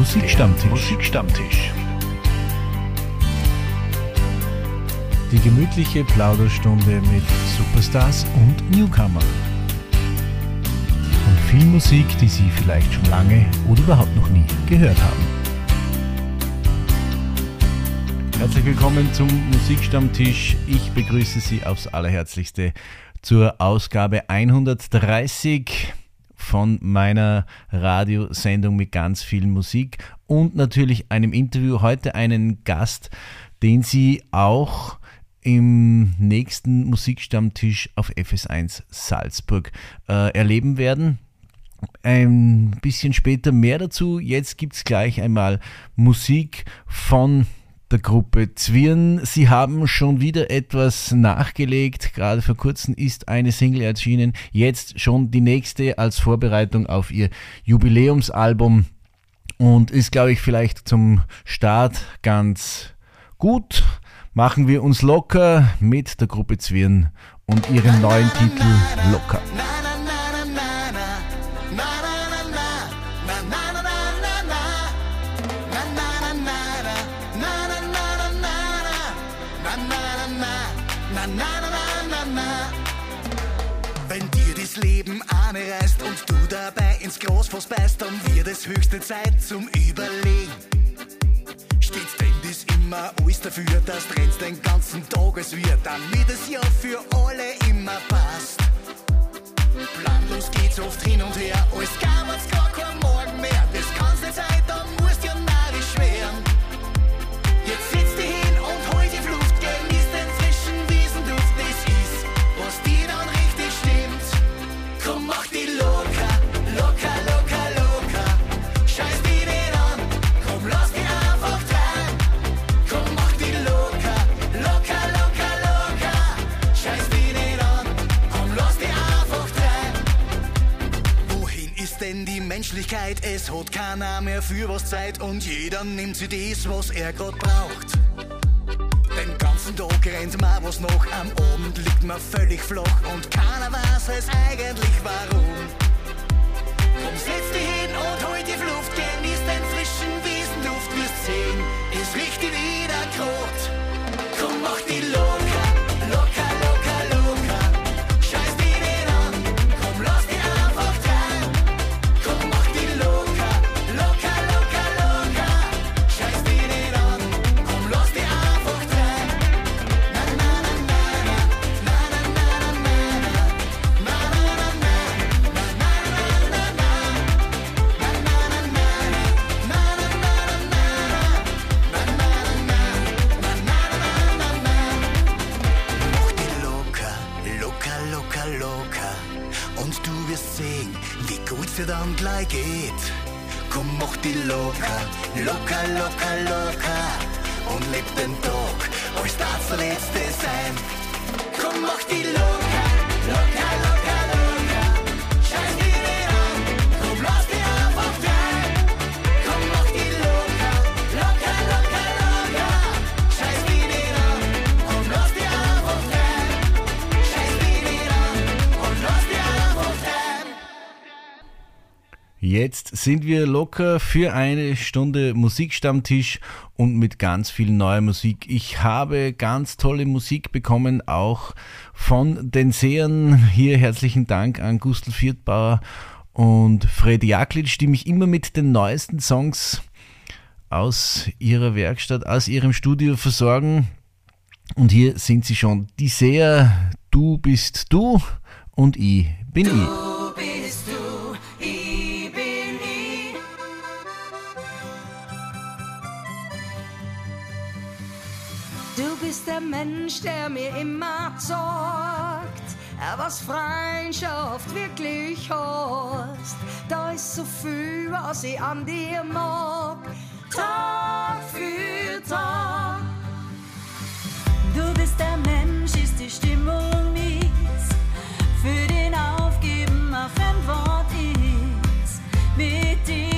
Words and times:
Musikstammtisch. 0.00 0.70
Musikstammtisch. 0.70 1.72
Die 5.30 5.38
gemütliche 5.40 6.04
Plauderstunde 6.04 7.02
mit 7.12 7.22
Superstars 7.58 8.24
und 8.34 8.70
Newcomer. 8.70 9.20
Und 11.28 11.38
viel 11.50 11.66
Musik, 11.66 12.06
die 12.18 12.28
Sie 12.28 12.48
vielleicht 12.48 12.90
schon 12.94 13.04
lange 13.10 13.44
oder 13.68 13.82
überhaupt 13.82 14.16
noch 14.16 14.30
nie 14.30 14.46
gehört 14.66 14.96
haben. 15.02 15.26
Herzlich 18.38 18.64
willkommen 18.64 19.12
zum 19.12 19.28
Musikstammtisch. 19.50 20.56
Ich 20.66 20.90
begrüße 20.92 21.40
Sie 21.40 21.62
aufs 21.66 21.86
allerherzlichste 21.86 22.72
zur 23.20 23.60
Ausgabe 23.60 24.30
130 24.30 25.92
von 26.40 26.78
meiner 26.80 27.46
Radiosendung 27.70 28.76
mit 28.76 28.92
ganz 28.92 29.22
viel 29.22 29.46
Musik 29.46 29.98
und 30.26 30.56
natürlich 30.56 31.10
einem 31.10 31.32
Interview. 31.32 31.80
Heute 31.82 32.14
einen 32.14 32.64
Gast, 32.64 33.10
den 33.62 33.82
Sie 33.82 34.22
auch 34.30 34.98
im 35.42 36.14
nächsten 36.18 36.84
Musikstammtisch 36.84 37.90
auf 37.94 38.10
FS1 38.10 38.82
Salzburg 38.88 39.70
äh, 40.08 40.32
erleben 40.32 40.76
werden. 40.76 41.18
Ein 42.02 42.72
bisschen 42.82 43.12
später 43.12 43.52
mehr 43.52 43.78
dazu. 43.78 44.18
Jetzt 44.18 44.58
gibt 44.58 44.74
es 44.74 44.84
gleich 44.84 45.20
einmal 45.22 45.60
Musik 45.96 46.64
von 46.86 47.46
der 47.90 47.98
Gruppe 47.98 48.54
Zwirn. 48.54 49.20
Sie 49.24 49.48
haben 49.48 49.86
schon 49.86 50.20
wieder 50.20 50.50
etwas 50.50 51.12
nachgelegt. 51.12 52.14
Gerade 52.14 52.42
vor 52.42 52.56
kurzem 52.56 52.94
ist 52.94 53.28
eine 53.28 53.52
Single 53.52 53.82
erschienen. 53.82 54.32
Jetzt 54.52 55.00
schon 55.00 55.30
die 55.30 55.40
nächste 55.40 55.98
als 55.98 56.18
Vorbereitung 56.18 56.86
auf 56.86 57.10
ihr 57.10 57.30
Jubiläumsalbum. 57.64 58.86
Und 59.58 59.90
ist, 59.90 60.12
glaube 60.12 60.32
ich, 60.32 60.40
vielleicht 60.40 60.88
zum 60.88 61.22
Start 61.44 62.00
ganz 62.22 62.94
gut. 63.38 63.84
Machen 64.32 64.68
wir 64.68 64.82
uns 64.82 65.02
locker 65.02 65.68
mit 65.80 66.20
der 66.20 66.28
Gruppe 66.28 66.56
Zwirn 66.56 67.10
und 67.46 67.68
ihrem 67.70 68.00
neuen 68.00 68.30
Titel 68.34 68.64
Locker. 69.10 69.40
Großfass 87.60 87.66
beißt, 87.66 88.02
dann 88.02 88.34
wird 88.34 88.48
es 88.48 88.66
höchste 88.66 89.00
Zeit 89.00 89.40
zum 89.42 89.68
Überlegen. 89.68 90.52
Steht 91.80 92.06
denn 92.18 92.32
das 92.42 92.64
immer 92.74 93.12
alles 93.22 93.40
dafür, 93.40 93.80
dass 93.84 94.06
Trends 94.08 94.38
den 94.38 94.60
ganzen 94.62 95.06
Tag 95.08 95.36
es 95.36 95.54
wird, 95.54 95.78
damit 95.84 96.28
es 96.28 96.48
ja 96.48 96.60
für 96.80 96.98
alle 97.14 97.52
immer 97.68 97.98
passt. 98.08 98.60
Planlos 100.02 100.50
geht's 100.52 100.80
oft 100.80 101.02
hin 101.02 101.20
und 101.20 101.36
her, 101.36 101.66
als 101.76 101.90
gab 102.00 102.34
es 102.34 102.50
gar 102.50 102.70
kein 102.72 102.98
Morgen 103.00 103.40
mehr. 103.40 103.69
Keiner 133.90 134.20
mehr 134.20 134.40
für 134.40 134.68
was 134.68 134.84
Zeit 134.84 135.20
und 135.20 135.44
jeder 135.44 135.82
nimmt 135.82 136.16
sich 136.16 136.28
das, 136.28 136.68
was 136.68 136.90
er 136.90 137.12
grad 137.12 137.36
braucht. 137.38 137.98
Den 139.18 139.36
ganzen 139.38 139.74
Tag 139.74 140.06
rennt 140.06 140.40
man 140.40 140.62
was 140.62 140.78
noch, 140.78 141.06
am 141.20 141.28
Abend 141.52 141.76
liegt 141.76 142.04
man 142.04 142.20
völlig 142.20 142.60
flach 142.60 143.00
und 143.12 143.28
keiner 143.32 143.72
weiß 143.72 144.08
es 144.16 144.28
eigentlich 144.28 144.96
warum. 145.02 145.44
Komm, 147.02 147.16
setz 147.16 147.50
dich 147.52 147.66
hin 147.66 147.90
und 147.90 148.28
hol 148.28 148.38
die 148.46 148.60
Luft, 148.62 148.92
genieß 148.94 149.40
den 149.50 149.64
frischen 149.72 150.12
Wiesenduft, 150.22 150.90
wirst 150.96 151.26
sehen, 151.26 151.58
es 152.00 152.14
riecht 152.14 152.40
dir 152.42 152.52
wieder 152.52 153.02
grad. 153.16 153.58
Komm, 154.38 154.62
mach 154.62 154.80
die 154.88 155.00
locker, 155.10 155.29
Jetzt 222.60 222.94
sind 222.94 223.24
wir 223.24 223.46
locker 223.46 223.98
für 224.00 224.34
eine 224.34 224.76
Stunde 224.76 225.32
Musikstammtisch 225.32 226.40
und 226.76 226.94
mit 226.94 227.18
ganz 227.18 227.48
viel 227.48 227.70
neuer 227.70 228.02
Musik. 228.02 228.44
Ich 228.50 228.82
habe 228.82 229.32
ganz 229.32 229.78
tolle 229.78 230.04
Musik 230.04 230.52
bekommen, 230.52 231.00
auch 231.08 231.54
von 231.94 232.50
den 232.50 232.70
Sehern. 232.70 233.48
Hier 233.48 233.78
herzlichen 233.78 234.26
Dank 234.26 234.60
an 234.60 234.78
Gustl 234.78 235.10
Viertbauer 235.10 235.80
und 236.34 236.84
Fred 236.84 237.24
Jaklitsch, 237.24 237.78
die 237.80 237.86
mich 237.86 238.06
immer 238.06 238.26
mit 238.26 238.58
den 238.58 238.72
neuesten 238.72 239.20
Songs 239.20 239.80
aus 240.68 241.30
ihrer 241.38 241.74
Werkstatt, 241.74 242.26
aus 242.26 242.46
ihrem 242.46 242.74
Studio 242.74 243.16
versorgen. 243.16 243.88
Und 244.74 244.92
hier 244.92 245.18
sind 245.18 245.46
sie 245.46 245.56
schon. 245.56 245.86
Die 245.98 246.08
Seher, 246.08 246.90
du 247.10 247.38
bist 247.38 247.86
du 247.88 248.20
und 248.72 248.98
ich 248.98 249.28
bin 249.50 249.64
ich. 249.64 249.72
Du 249.72 249.78
bist 249.78 250.19
Mensch, 259.70 260.20
der 260.20 260.48
mir 260.48 260.76
immer 260.76 261.32
sagt, 261.38 262.76
was 263.16 263.40
Freundschaft 263.40 264.74
wirklich 264.74 265.48
heißt. 265.48 266.56
Da 266.88 267.12
ist 267.12 267.36
so 267.36 267.44
viel, 267.44 268.10
was 268.10 268.42
ich 268.42 268.60
an 268.60 268.84
dir 268.84 269.22
mag, 269.22 269.98
Tag 270.52 271.38
für 271.52 272.20
Tag. 272.28 273.00
Du 274.74 274.92
bist 275.00 275.14
der 275.18 275.36
Mensch, 275.36 275.94
ist 275.94 276.18
die 276.18 276.30
Stimmung 276.30 277.12
mies. 277.12 277.88
Für 278.62 278.86
den 278.92 279.14
Aufgeben 279.14 280.10
mach 280.10 280.34
ein 280.36 280.66
Wort 280.66 281.12
ist. 282.04 282.20
Mit 282.56 283.06
dir 283.06 283.29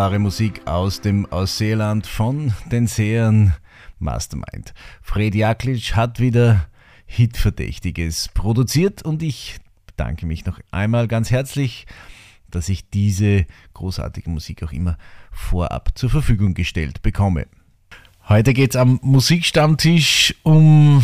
Wunderbare 0.00 0.18
Musik 0.18 0.66
aus 0.66 1.02
dem 1.02 1.26
Ausseeland 1.26 2.06
von 2.06 2.54
den 2.72 2.86
Sehern 2.86 3.52
Mastermind. 3.98 4.72
Fred 5.02 5.34
Jaklic 5.34 5.94
hat 5.94 6.18
wieder 6.18 6.68
Hitverdächtiges 7.04 8.30
produziert 8.32 9.02
und 9.02 9.22
ich 9.22 9.58
bedanke 9.84 10.24
mich 10.24 10.46
noch 10.46 10.58
einmal 10.70 11.06
ganz 11.06 11.30
herzlich, 11.30 11.84
dass 12.50 12.70
ich 12.70 12.88
diese 12.88 13.44
großartige 13.74 14.30
Musik 14.30 14.62
auch 14.62 14.72
immer 14.72 14.96
vorab 15.32 15.90
zur 15.96 16.08
Verfügung 16.08 16.54
gestellt 16.54 17.02
bekomme. 17.02 17.46
Heute 18.26 18.54
geht's 18.54 18.76
am 18.76 19.00
Musikstammtisch 19.02 20.34
um 20.44 21.02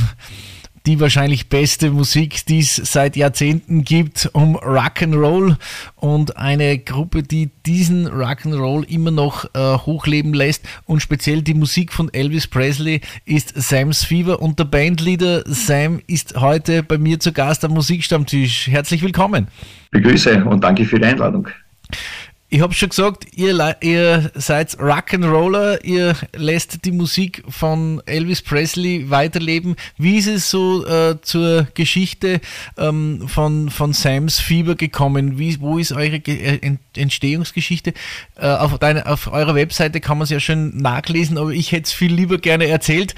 die 0.86 1.00
wahrscheinlich 1.00 1.48
beste 1.48 1.90
Musik, 1.90 2.46
die 2.46 2.60
es 2.60 2.76
seit 2.76 3.16
Jahrzehnten 3.16 3.82
gibt, 3.82 4.30
um 4.32 4.56
Rock'n'Roll 4.56 5.56
und 5.96 6.36
eine 6.36 6.78
Gruppe, 6.78 7.24
die 7.24 7.50
diesen 7.66 8.08
Rock'n'Roll 8.08 8.88
immer 8.88 9.10
noch 9.10 9.44
äh, 9.54 9.58
hochleben 9.58 10.32
lässt 10.32 10.64
und 10.84 11.00
speziell 11.00 11.42
die 11.42 11.54
Musik 11.54 11.92
von 11.92 12.12
Elvis 12.14 12.46
Presley 12.46 13.00
ist 13.24 13.52
Sam's 13.56 14.04
Fever 14.04 14.40
und 14.40 14.58
der 14.60 14.64
Bandleader 14.64 15.42
Sam 15.46 16.00
ist 16.06 16.40
heute 16.40 16.84
bei 16.84 16.98
mir 16.98 17.18
zu 17.18 17.32
Gast 17.32 17.64
am 17.64 17.72
Musikstammtisch. 17.72 18.68
Herzlich 18.68 19.02
willkommen. 19.02 19.48
Begrüße 19.90 20.44
und 20.44 20.62
danke 20.62 20.84
für 20.84 21.00
die 21.00 21.06
Einladung. 21.06 21.48
Ich 22.48 22.60
habe 22.60 22.72
schon 22.74 22.90
gesagt, 22.90 23.26
ihr, 23.36 23.76
ihr 23.80 24.30
seid 24.34 24.78
Rock'n'Roller, 24.78 25.82
ihr 25.82 26.14
lässt 26.36 26.84
die 26.84 26.92
Musik 26.92 27.42
von 27.48 28.00
Elvis 28.06 28.40
Presley 28.40 29.10
weiterleben. 29.10 29.74
Wie 29.98 30.16
ist 30.16 30.28
es 30.28 30.48
so 30.48 30.86
äh, 30.86 31.20
zur 31.22 31.66
Geschichte 31.74 32.40
ähm, 32.78 33.26
von, 33.26 33.68
von 33.68 33.92
Sam's 33.92 34.38
Fieber 34.38 34.76
gekommen? 34.76 35.40
Wie, 35.40 35.60
wo 35.60 35.76
ist 35.78 35.90
eure 35.90 36.18
äh, 36.18 36.58
Ent- 36.62 36.78
Entstehungsgeschichte? 36.96 37.94
Äh, 38.36 38.46
auf, 38.46 38.78
deine, 38.78 39.06
auf 39.06 39.32
eurer 39.32 39.56
Webseite 39.56 40.00
kann 40.00 40.18
man 40.18 40.24
es 40.24 40.30
ja 40.30 40.38
schön 40.38 40.76
nachlesen, 40.76 41.38
aber 41.38 41.50
ich 41.50 41.72
hätte 41.72 41.86
es 41.86 41.92
viel 41.92 42.14
lieber 42.14 42.38
gerne 42.38 42.68
erzählt. 42.68 43.16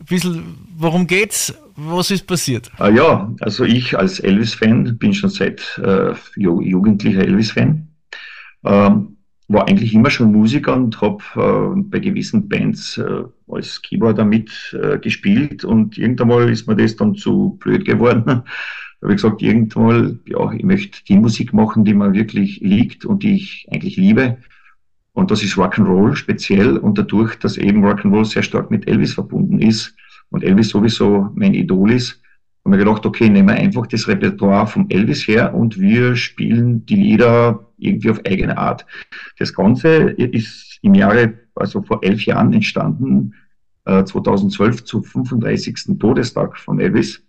Ein 0.00 0.06
bisschen, 0.06 0.42
worum 0.78 1.06
geht's? 1.06 1.52
Was 1.76 2.10
ist 2.10 2.26
passiert? 2.26 2.70
Äh, 2.80 2.94
ja, 2.94 3.30
also 3.40 3.64
ich 3.64 3.98
als 3.98 4.20
Elvis-Fan 4.20 4.96
bin 4.96 5.12
schon 5.12 5.28
seit 5.28 5.60
äh, 5.84 6.14
ju 6.36 6.62
jugendlicher 6.62 7.20
Elvis-Fan. 7.20 7.88
Ähm, 8.64 9.14
war 9.48 9.68
eigentlich 9.68 9.94
immer 9.94 10.10
schon 10.10 10.32
Musiker 10.32 10.74
und 10.74 11.00
habe 11.00 11.22
äh, 11.36 11.80
bei 11.82 11.98
gewissen 11.98 12.48
Bands 12.48 12.96
äh, 12.98 13.24
als 13.48 13.82
Keyboarder 13.82 14.24
mit 14.24 14.76
äh, 14.80 14.98
gespielt 14.98 15.64
und 15.64 15.98
irgendwann 15.98 16.28
mal 16.28 16.50
ist 16.50 16.66
mir 16.66 16.76
das 16.76 16.96
dann 16.96 17.14
zu 17.14 17.58
blöd 17.60 17.84
geworden. 17.84 18.24
da 18.26 18.42
habe 19.02 19.12
ich 19.12 19.22
gesagt, 19.22 19.42
irgendwann 19.42 19.84
mal, 19.84 20.18
ja, 20.26 20.52
ich 20.52 20.64
möchte 20.64 21.04
die 21.04 21.18
Musik 21.18 21.52
machen, 21.52 21.84
die 21.84 21.94
mir 21.94 22.14
wirklich 22.14 22.60
liegt 22.60 23.04
und 23.04 23.22
die 23.22 23.36
ich 23.36 23.66
eigentlich 23.70 23.96
liebe. 23.96 24.38
Und 25.12 25.30
das 25.30 25.42
ist 25.42 25.56
Rock'n'Roll 25.56 26.16
speziell 26.16 26.78
und 26.78 26.98
dadurch, 26.98 27.36
dass 27.36 27.56
eben 27.56 27.84
Rock'n'Roll 27.84 28.24
sehr 28.24 28.42
stark 28.42 28.70
mit 28.70 28.88
Elvis 28.88 29.14
verbunden 29.14 29.60
ist 29.60 29.94
und 30.30 30.42
Elvis 30.42 30.70
sowieso 30.70 31.30
mein 31.34 31.54
Idol 31.54 31.92
ist, 31.92 32.20
haben 32.64 32.72
wir 32.72 32.78
gedacht, 32.78 33.04
okay, 33.04 33.28
nehmen 33.28 33.48
wir 33.48 33.56
einfach 33.56 33.86
das 33.86 34.08
Repertoire 34.08 34.66
vom 34.66 34.86
Elvis 34.88 35.28
her 35.28 35.54
und 35.54 35.78
wir 35.78 36.16
spielen 36.16 36.86
die 36.86 36.96
Lieder 36.96 37.66
irgendwie 37.84 38.10
auf 38.10 38.20
eigene 38.24 38.56
Art. 38.56 38.86
Das 39.38 39.52
Ganze 39.52 40.10
ist 40.10 40.78
im 40.82 40.94
Jahre, 40.94 41.34
also 41.54 41.82
vor 41.82 42.02
elf 42.02 42.24
Jahren 42.26 42.52
entstanden, 42.52 43.34
äh, 43.84 44.04
2012 44.04 44.84
zum 44.84 45.04
35. 45.04 45.98
Todestag 45.98 46.58
von 46.58 46.80
Elvis. 46.80 47.22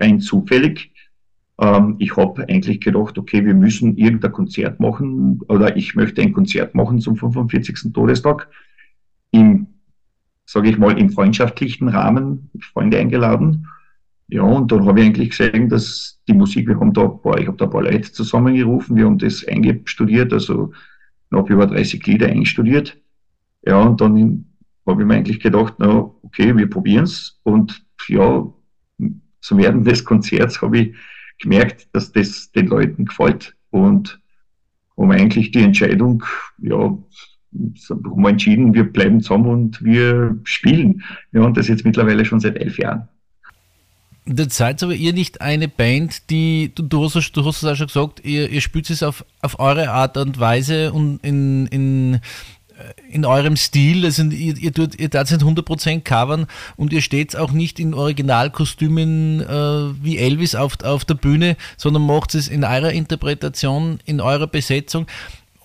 Rein 0.00 0.20
zufällig. 0.20 0.92
Ähm, 1.60 1.96
ich 1.98 2.16
habe 2.16 2.48
eigentlich 2.48 2.80
gedacht, 2.80 3.18
okay, 3.18 3.44
wir 3.44 3.54
müssen 3.54 3.96
irgendein 3.96 4.32
Konzert 4.32 4.80
machen 4.80 5.40
oder 5.48 5.76
ich 5.76 5.94
möchte 5.94 6.22
ein 6.22 6.32
Konzert 6.32 6.74
machen 6.74 7.00
zum 7.00 7.16
45. 7.16 7.92
Todestag. 7.92 8.48
Im, 9.30 9.66
sage 10.46 10.70
ich 10.70 10.78
mal, 10.78 10.98
im 10.98 11.10
freundschaftlichen 11.10 11.88
Rahmen, 11.88 12.50
Freunde 12.60 12.98
eingeladen. 12.98 13.66
Ja, 14.28 14.42
und 14.42 14.70
dann 14.70 14.84
habe 14.86 15.00
ich 15.00 15.06
eigentlich 15.06 15.30
gesehen, 15.30 15.68
dass 15.68 16.20
die 16.28 16.34
Musik, 16.34 16.68
wir 16.68 16.78
haben 16.78 16.92
da 16.92 17.04
ein 17.04 17.22
paar, 17.22 17.38
ich 17.38 17.46
habe 17.46 17.56
da 17.56 17.64
ein 17.64 17.70
paar 17.70 17.82
Leute 17.82 18.12
zusammengerufen, 18.12 18.96
wir 18.96 19.06
haben 19.06 19.18
das 19.18 19.46
eingestudiert, 19.46 20.32
also 20.32 20.72
knapp 21.30 21.48
über 21.48 21.66
30 21.66 22.06
Lieder 22.06 22.26
einstudiert. 22.26 22.98
Ja, 23.64 23.80
und 23.82 24.00
dann 24.00 24.44
habe 24.86 25.02
ich 25.02 25.08
mir 25.08 25.14
eigentlich 25.14 25.40
gedacht, 25.40 25.74
na, 25.78 26.10
okay, 26.22 26.56
wir 26.56 26.68
probieren's 26.68 27.40
Und 27.42 27.82
ja, 28.08 28.46
so 29.40 29.58
während 29.58 29.86
des 29.86 30.04
Konzerts 30.04 30.60
habe 30.60 30.78
ich 30.78 30.96
gemerkt, 31.38 31.88
dass 31.94 32.12
das 32.12 32.52
den 32.52 32.66
Leuten 32.66 33.06
gefällt. 33.06 33.56
Und 33.70 34.20
haben 34.98 35.12
eigentlich 35.12 35.52
die 35.52 35.62
Entscheidung, 35.62 36.24
ja, 36.58 36.76
haben 36.78 38.22
wir 38.22 38.28
entschieden, 38.28 38.74
wir 38.74 38.84
bleiben 38.84 39.20
zusammen 39.20 39.46
und 39.46 39.82
wir 39.82 40.38
spielen. 40.44 41.02
Ja, 41.32 41.42
und 41.42 41.56
das 41.56 41.68
jetzt 41.68 41.84
mittlerweile 41.84 42.24
schon 42.24 42.40
seit 42.40 42.56
elf 42.56 42.78
Jahren. 42.78 43.08
Jetzt 44.36 44.56
seid 44.56 44.82
aber 44.82 44.94
ihr 44.94 45.14
nicht 45.14 45.40
eine 45.40 45.68
Band, 45.68 46.28
die, 46.28 46.70
du, 46.74 46.82
du, 46.82 47.04
hast, 47.04 47.32
du 47.32 47.44
hast 47.46 47.62
es 47.62 47.64
auch 47.64 47.76
schon 47.76 47.86
gesagt, 47.86 48.24
ihr, 48.24 48.50
ihr 48.50 48.60
spielt 48.60 48.90
es 48.90 49.02
auf, 49.02 49.24
auf 49.40 49.58
eure 49.58 49.90
Art 49.90 50.18
und 50.18 50.38
Weise 50.38 50.92
und 50.92 51.18
in, 51.24 51.66
in, 51.68 52.20
in 53.10 53.24
eurem 53.24 53.56
Stil, 53.56 54.04
also 54.04 54.24
ihr, 54.24 54.56
ihr, 54.58 54.72
tut, 54.72 54.98
ihr 55.00 55.10
tat 55.10 55.30
nicht 55.30 55.42
100% 55.42 56.02
covern 56.02 56.46
und 56.76 56.92
ihr 56.92 57.00
steht 57.00 57.36
auch 57.36 57.52
nicht 57.52 57.80
in 57.80 57.94
Originalkostümen 57.94 59.40
äh, 59.40 60.04
wie 60.04 60.18
Elvis 60.18 60.54
auf, 60.54 60.82
auf 60.84 61.06
der 61.06 61.14
Bühne, 61.14 61.56
sondern 61.78 62.04
macht 62.04 62.34
es 62.34 62.48
in 62.48 62.64
eurer 62.64 62.92
Interpretation, 62.92 63.98
in 64.04 64.20
eurer 64.20 64.46
Besetzung. 64.46 65.06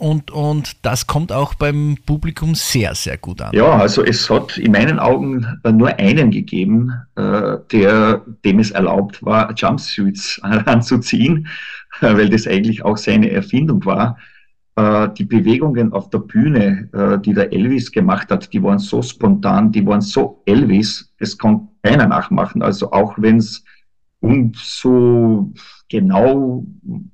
Und, 0.03 0.31
und 0.31 0.85
das 0.85 1.07
kommt 1.07 1.31
auch 1.31 1.53
beim 1.53 1.95
Publikum 2.05 2.55
sehr, 2.55 2.93
sehr 2.93 3.17
gut 3.17 3.41
an. 3.41 3.53
Ja, 3.53 3.71
also 3.77 4.03
es 4.03 4.29
hat 4.29 4.57
in 4.57 4.73
meinen 4.73 4.99
Augen 4.99 5.47
nur 5.63 5.97
einen 5.97 6.29
gegeben, 6.29 6.91
äh, 7.15 7.55
der, 7.71 8.21
dem 8.43 8.59
es 8.59 8.71
erlaubt 8.71 9.23
war, 9.23 9.53
Jumpsuits 9.55 10.41
anzuziehen, 10.43 11.47
weil 12.01 12.27
das 12.27 12.47
eigentlich 12.47 12.83
auch 12.83 12.97
seine 12.97 13.31
Erfindung 13.31 13.85
war. 13.85 14.17
Äh, 14.75 15.07
die 15.17 15.23
Bewegungen 15.23 15.93
auf 15.93 16.09
der 16.09 16.19
Bühne, 16.19 16.89
äh, 16.91 17.17
die 17.19 17.33
der 17.33 17.53
Elvis 17.53 17.89
gemacht 17.89 18.29
hat, 18.29 18.51
die 18.51 18.61
waren 18.61 18.79
so 18.79 19.01
spontan, 19.01 19.71
die 19.71 19.85
waren 19.87 20.01
so 20.01 20.41
Elvis, 20.45 21.13
das 21.17 21.37
kann 21.37 21.69
keiner 21.81 22.07
nachmachen. 22.07 22.61
Also 22.61 22.91
auch 22.91 23.13
wenn 23.19 23.37
es 23.37 23.63
umso 24.19 25.53
genau, 25.87 26.65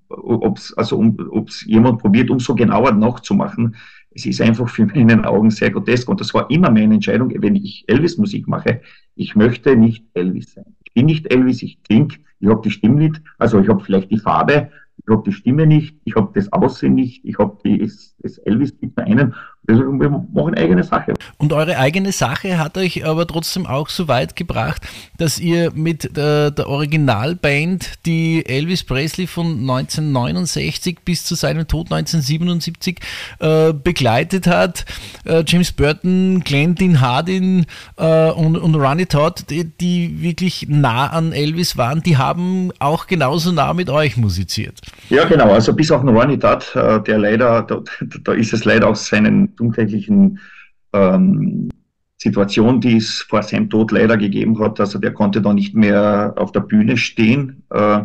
ob's, 0.09 0.73
also 0.73 0.97
um, 0.97 1.17
ob's 1.31 1.65
jemand 1.65 1.99
probiert, 1.99 2.29
umso 2.29 2.55
genauer 2.55 2.91
nachzumachen. 2.91 3.75
Es 4.11 4.25
ist 4.25 4.41
einfach 4.41 4.67
für 4.67 4.85
mich 4.85 4.95
in 4.95 5.07
den 5.07 5.25
Augen 5.25 5.51
sehr 5.51 5.69
grotesk. 5.69 6.09
Und 6.09 6.19
das 6.19 6.33
war 6.33 6.49
immer 6.49 6.71
meine 6.71 6.95
Entscheidung, 6.95 7.31
wenn 7.41 7.55
ich 7.55 7.85
Elvis-Musik 7.87 8.47
mache. 8.47 8.81
Ich 9.15 9.35
möchte 9.35 9.75
nicht 9.75 10.05
Elvis 10.13 10.53
sein. 10.53 10.75
Ich 10.83 10.93
bin 10.93 11.05
nicht 11.05 11.31
Elvis, 11.31 11.61
ich 11.61 11.81
klinge, 11.83 12.15
ich 12.39 12.49
habe 12.49 12.61
die 12.63 12.71
Stimme 12.71 12.95
nicht, 12.95 13.21
also 13.37 13.59
ich 13.59 13.69
habe 13.69 13.83
vielleicht 13.83 14.09
die 14.09 14.17
Farbe, 14.17 14.71
ich 14.97 15.07
habe 15.09 15.23
die 15.23 15.31
Stimme 15.31 15.67
nicht, 15.67 15.95
ich 16.03 16.15
habe 16.15 16.31
das 16.33 16.51
Aussehen 16.51 16.95
nicht, 16.95 17.23
ich 17.23 17.37
habe 17.37 17.57
das, 17.63 18.15
das 18.19 18.37
Elvis 18.39 18.77
gibt 18.79 18.97
mir 18.97 19.03
einen. 19.03 19.35
Also 19.69 19.83
wir 19.83 20.09
machen 20.09 20.55
eigene 20.55 20.83
Sache. 20.83 21.13
Und 21.37 21.53
eure 21.53 21.77
eigene 21.77 22.11
Sache 22.11 22.57
hat 22.57 22.75
euch 22.75 23.05
aber 23.05 23.27
trotzdem 23.27 23.67
auch 23.67 23.89
so 23.89 24.07
weit 24.07 24.35
gebracht, 24.35 24.81
dass 25.19 25.39
ihr 25.39 25.71
mit 25.75 26.17
der, 26.17 26.49
der 26.49 26.67
Originalband, 26.67 28.05
die 28.07 28.43
Elvis 28.47 28.83
Presley 28.83 29.27
von 29.27 29.45
1969 29.59 30.99
bis 31.05 31.23
zu 31.23 31.35
seinem 31.35 31.67
Tod 31.67 31.91
1977 31.91 32.99
äh, 33.37 33.71
begleitet 33.73 34.47
hat, 34.47 34.85
äh, 35.25 35.43
James 35.45 35.71
Burton, 35.71 36.41
Glenn 36.43 36.73
Dean 36.73 36.99
Hardin 36.99 37.67
äh, 37.97 38.31
und, 38.31 38.57
und 38.57 38.73
Ronnie 38.73 39.05
Todd, 39.05 39.45
die, 39.51 39.65
die 39.65 40.23
wirklich 40.23 40.65
nah 40.67 41.07
an 41.07 41.31
Elvis 41.31 41.77
waren, 41.77 42.01
die 42.01 42.17
haben 42.17 42.71
auch 42.79 43.05
genauso 43.05 43.51
nah 43.51 43.75
mit 43.75 43.91
euch 43.91 44.17
musiziert. 44.17 44.79
Ja, 45.09 45.25
genau. 45.25 45.51
Also 45.51 45.73
bis 45.73 45.91
auf 45.91 46.01
den 46.01 46.09
Ronnie 46.09 46.39
Todd, 46.39 46.75
äh, 46.75 46.99
der 47.01 47.19
leider, 47.19 47.61
da, 47.61 47.83
da 48.23 48.33
ist 48.33 48.51
es 48.51 48.65
leider 48.65 48.87
aus 48.87 49.05
seinen 49.05 49.53
unglücklichen 49.59 50.39
ähm, 50.93 51.69
Situation, 52.17 52.81
die 52.81 52.97
es 52.97 53.21
vor 53.21 53.43
seinem 53.43 53.69
Tod 53.69 53.91
leider 53.91 54.17
gegeben 54.17 54.59
hat. 54.59 54.79
Also 54.79 54.99
der 54.99 55.13
konnte 55.13 55.41
da 55.41 55.53
nicht 55.53 55.73
mehr 55.73 56.33
auf 56.35 56.51
der 56.51 56.61
Bühne 56.61 56.97
stehen. 56.97 57.63
Äh, 57.69 58.01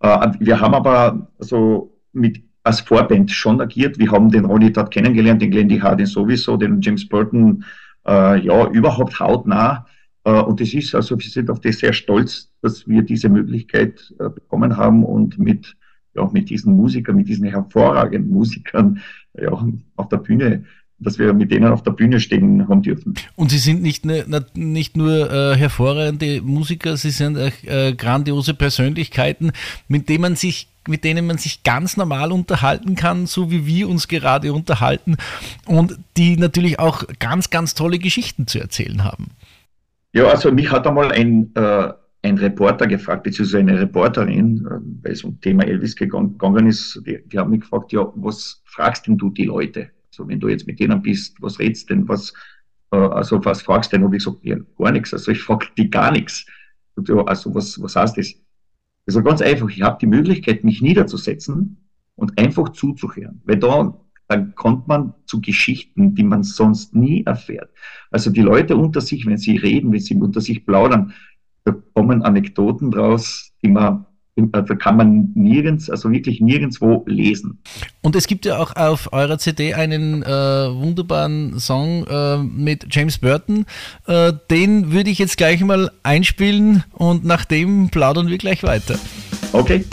äh, 0.00 0.32
wir 0.38 0.60
haben 0.60 0.74
aber 0.74 1.28
so 1.38 1.98
mit 2.12 2.42
als 2.62 2.80
Vorband 2.80 3.30
schon 3.30 3.60
agiert. 3.60 3.98
Wir 3.98 4.10
haben 4.10 4.30
den 4.30 4.44
Ronnie 4.44 4.72
dort 4.72 4.90
kennengelernt, 4.90 5.42
den 5.42 5.50
Glendy 5.50 5.78
Hardin 5.78 6.06
sowieso, 6.06 6.56
den 6.56 6.80
James 6.80 7.08
Burton, 7.08 7.64
äh, 8.06 8.40
ja, 8.40 8.68
überhaupt 8.68 9.20
hautnah. 9.20 9.86
Äh, 10.24 10.40
und 10.40 10.60
das 10.60 10.72
ist, 10.74 10.94
also 10.94 11.18
wir 11.18 11.30
sind 11.30 11.50
auf 11.50 11.60
das 11.60 11.78
sehr 11.78 11.92
stolz, 11.92 12.50
dass 12.62 12.88
wir 12.88 13.02
diese 13.02 13.28
Möglichkeit 13.28 14.14
äh, 14.18 14.30
bekommen 14.30 14.76
haben 14.76 15.04
und 15.04 15.38
mit, 15.38 15.76
ja, 16.14 16.28
mit 16.32 16.50
diesen 16.50 16.74
Musikern, 16.74 17.16
mit 17.16 17.28
diesen 17.28 17.46
hervorragenden 17.46 18.30
Musikern, 18.30 19.00
ja, 19.38 19.52
auf 19.96 20.08
der 20.08 20.18
Bühne 20.18 20.64
dass 20.98 21.18
wir 21.18 21.32
mit 21.32 21.50
denen 21.50 21.66
auf 21.66 21.82
der 21.82 21.90
Bühne 21.92 22.20
stehen 22.20 22.68
haben 22.68 22.82
dürfen. 22.82 23.14
Und 23.36 23.50
Sie 23.50 23.58
sind 23.58 23.82
nicht, 23.82 24.04
ne, 24.04 24.24
nicht 24.54 24.96
nur 24.96 25.30
äh, 25.30 25.56
hervorragende 25.56 26.40
Musiker, 26.40 26.96
Sie 26.96 27.10
sind 27.10 27.36
äh, 27.36 27.94
grandiose 27.94 28.54
Persönlichkeiten, 28.54 29.52
mit 29.88 30.08
denen 30.08 30.22
man 30.22 30.36
sich 30.36 30.68
mit 30.86 31.04
denen 31.04 31.26
man 31.26 31.38
sich 31.38 31.62
ganz 31.62 31.96
normal 31.96 32.30
unterhalten 32.30 32.94
kann, 32.94 33.26
so 33.26 33.50
wie 33.50 33.66
wir 33.66 33.88
uns 33.88 34.06
gerade 34.06 34.52
unterhalten 34.52 35.16
und 35.66 35.98
die 36.16 36.36
natürlich 36.36 36.78
auch 36.78 37.04
ganz, 37.18 37.48
ganz 37.48 37.72
tolle 37.74 37.98
Geschichten 37.98 38.46
zu 38.46 38.58
erzählen 38.58 39.02
haben. 39.02 39.30
Ja, 40.12 40.26
also 40.26 40.52
mich 40.52 40.70
hat 40.70 40.86
einmal 40.86 41.10
ein, 41.10 41.50
äh, 41.54 41.92
ein 42.22 42.38
Reporter 42.38 42.86
gefragt, 42.86 43.24
beziehungsweise 43.24 43.58
eine 43.60 43.80
Reporterin, 43.80 44.66
äh, 44.66 45.04
weil 45.04 45.12
es 45.12 45.24
um 45.24 45.40
Thema 45.40 45.64
Elvis 45.64 45.96
gegangen 45.96 46.66
ist, 46.66 47.00
die, 47.06 47.18
die 47.26 47.38
haben 47.38 47.50
mich 47.50 47.62
gefragt, 47.62 47.92
ja, 47.92 48.06
was 48.14 48.62
fragst 48.64 49.06
denn 49.06 49.16
du 49.16 49.30
die 49.30 49.44
Leute? 49.44 49.90
So, 50.14 50.28
wenn 50.28 50.40
du 50.40 50.48
jetzt 50.48 50.66
mit 50.66 50.80
denen 50.80 51.02
bist, 51.02 51.40
was 51.40 51.58
redst 51.58 51.90
denn, 51.90 52.08
was, 52.08 52.32
äh, 52.92 52.96
also 52.96 53.44
was 53.44 53.62
fragst 53.62 53.92
denn? 53.92 54.04
Habe 54.04 54.16
ich 54.16 54.24
gesagt, 54.24 54.44
ja, 54.44 54.56
gar 54.78 54.92
nichts. 54.92 55.12
Also 55.12 55.32
ich 55.32 55.40
frage 55.40 55.66
die 55.76 55.90
gar 55.90 56.12
nichts. 56.12 56.46
Also 57.26 57.54
was, 57.54 57.80
was 57.82 57.96
heißt 57.96 58.16
das? 58.16 58.34
Also 59.06 59.22
ganz 59.22 59.42
einfach, 59.42 59.68
ich 59.68 59.82
habe 59.82 59.98
die 60.00 60.06
Möglichkeit, 60.06 60.64
mich 60.64 60.80
niederzusetzen 60.80 61.76
und 62.14 62.38
einfach 62.38 62.70
zuzuhören. 62.70 63.42
Weil 63.44 63.58
da, 63.58 64.00
dann 64.28 64.54
kommt 64.54 64.88
man 64.88 65.14
zu 65.26 65.40
Geschichten, 65.40 66.14
die 66.14 66.22
man 66.22 66.42
sonst 66.42 66.94
nie 66.94 67.24
erfährt. 67.24 67.70
Also 68.10 68.30
die 68.30 68.42
Leute 68.42 68.76
unter 68.76 69.00
sich, 69.00 69.26
wenn 69.26 69.36
sie 69.36 69.56
reden, 69.56 69.92
wenn 69.92 70.00
sie 70.00 70.14
unter 70.14 70.40
sich 70.40 70.64
plaudern, 70.64 71.12
da 71.64 71.74
kommen 71.94 72.22
Anekdoten 72.22 72.90
draus, 72.90 73.52
die 73.62 73.68
man 73.68 74.06
also 74.52 74.74
kann 74.74 74.96
man 74.96 75.30
nirgends, 75.34 75.88
also 75.88 76.10
wirklich 76.10 76.40
nirgendwo 76.40 77.04
lesen. 77.06 77.58
Und 78.02 78.16
es 78.16 78.26
gibt 78.26 78.44
ja 78.46 78.58
auch 78.58 78.74
auf 78.76 79.12
eurer 79.12 79.38
CD 79.38 79.74
einen 79.74 80.22
äh, 80.22 80.26
wunderbaren 80.26 81.58
Song 81.60 82.04
äh, 82.06 82.38
mit 82.38 82.86
James 82.90 83.18
Burton. 83.18 83.66
Äh, 84.06 84.32
den 84.50 84.92
würde 84.92 85.10
ich 85.10 85.18
jetzt 85.18 85.36
gleich 85.36 85.60
mal 85.62 85.90
einspielen 86.02 86.84
und 86.92 87.24
nach 87.24 87.44
dem 87.44 87.90
plaudern 87.90 88.28
wir 88.28 88.38
gleich 88.38 88.62
weiter. 88.62 88.98
Okay. 89.52 89.84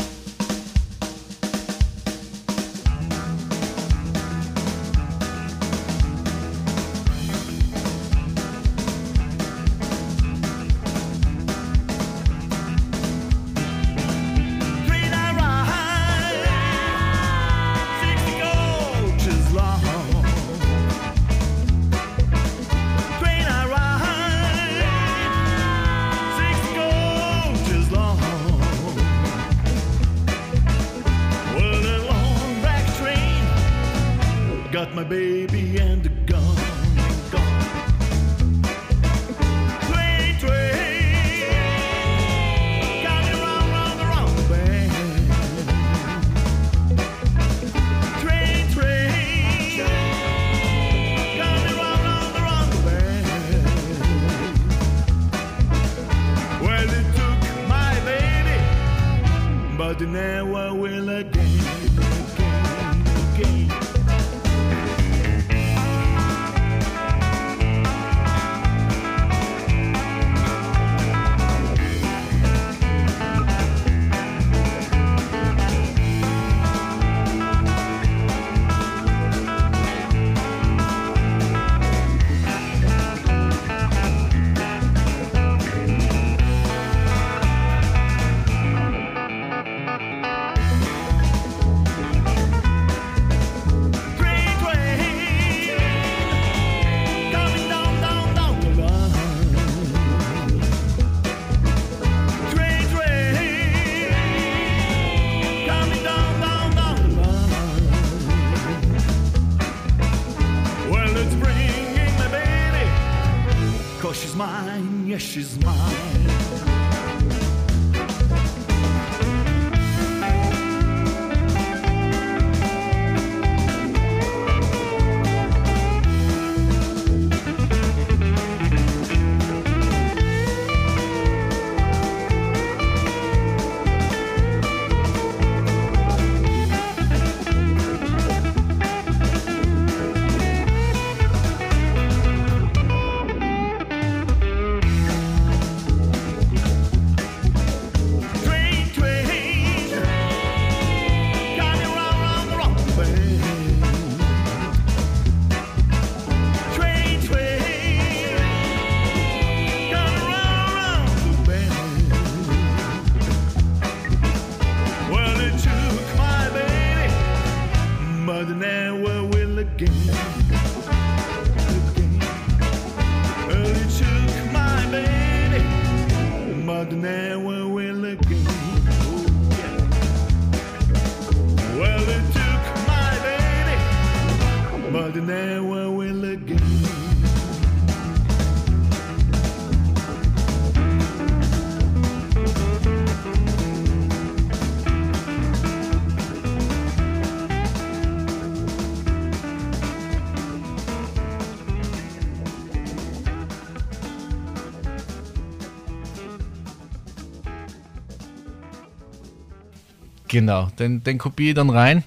Genau, 210.31 210.69
den, 210.79 211.03
den 211.03 211.17
kopiere 211.17 211.49
ich 211.49 211.55
dann 211.55 211.69
rein 211.69 212.03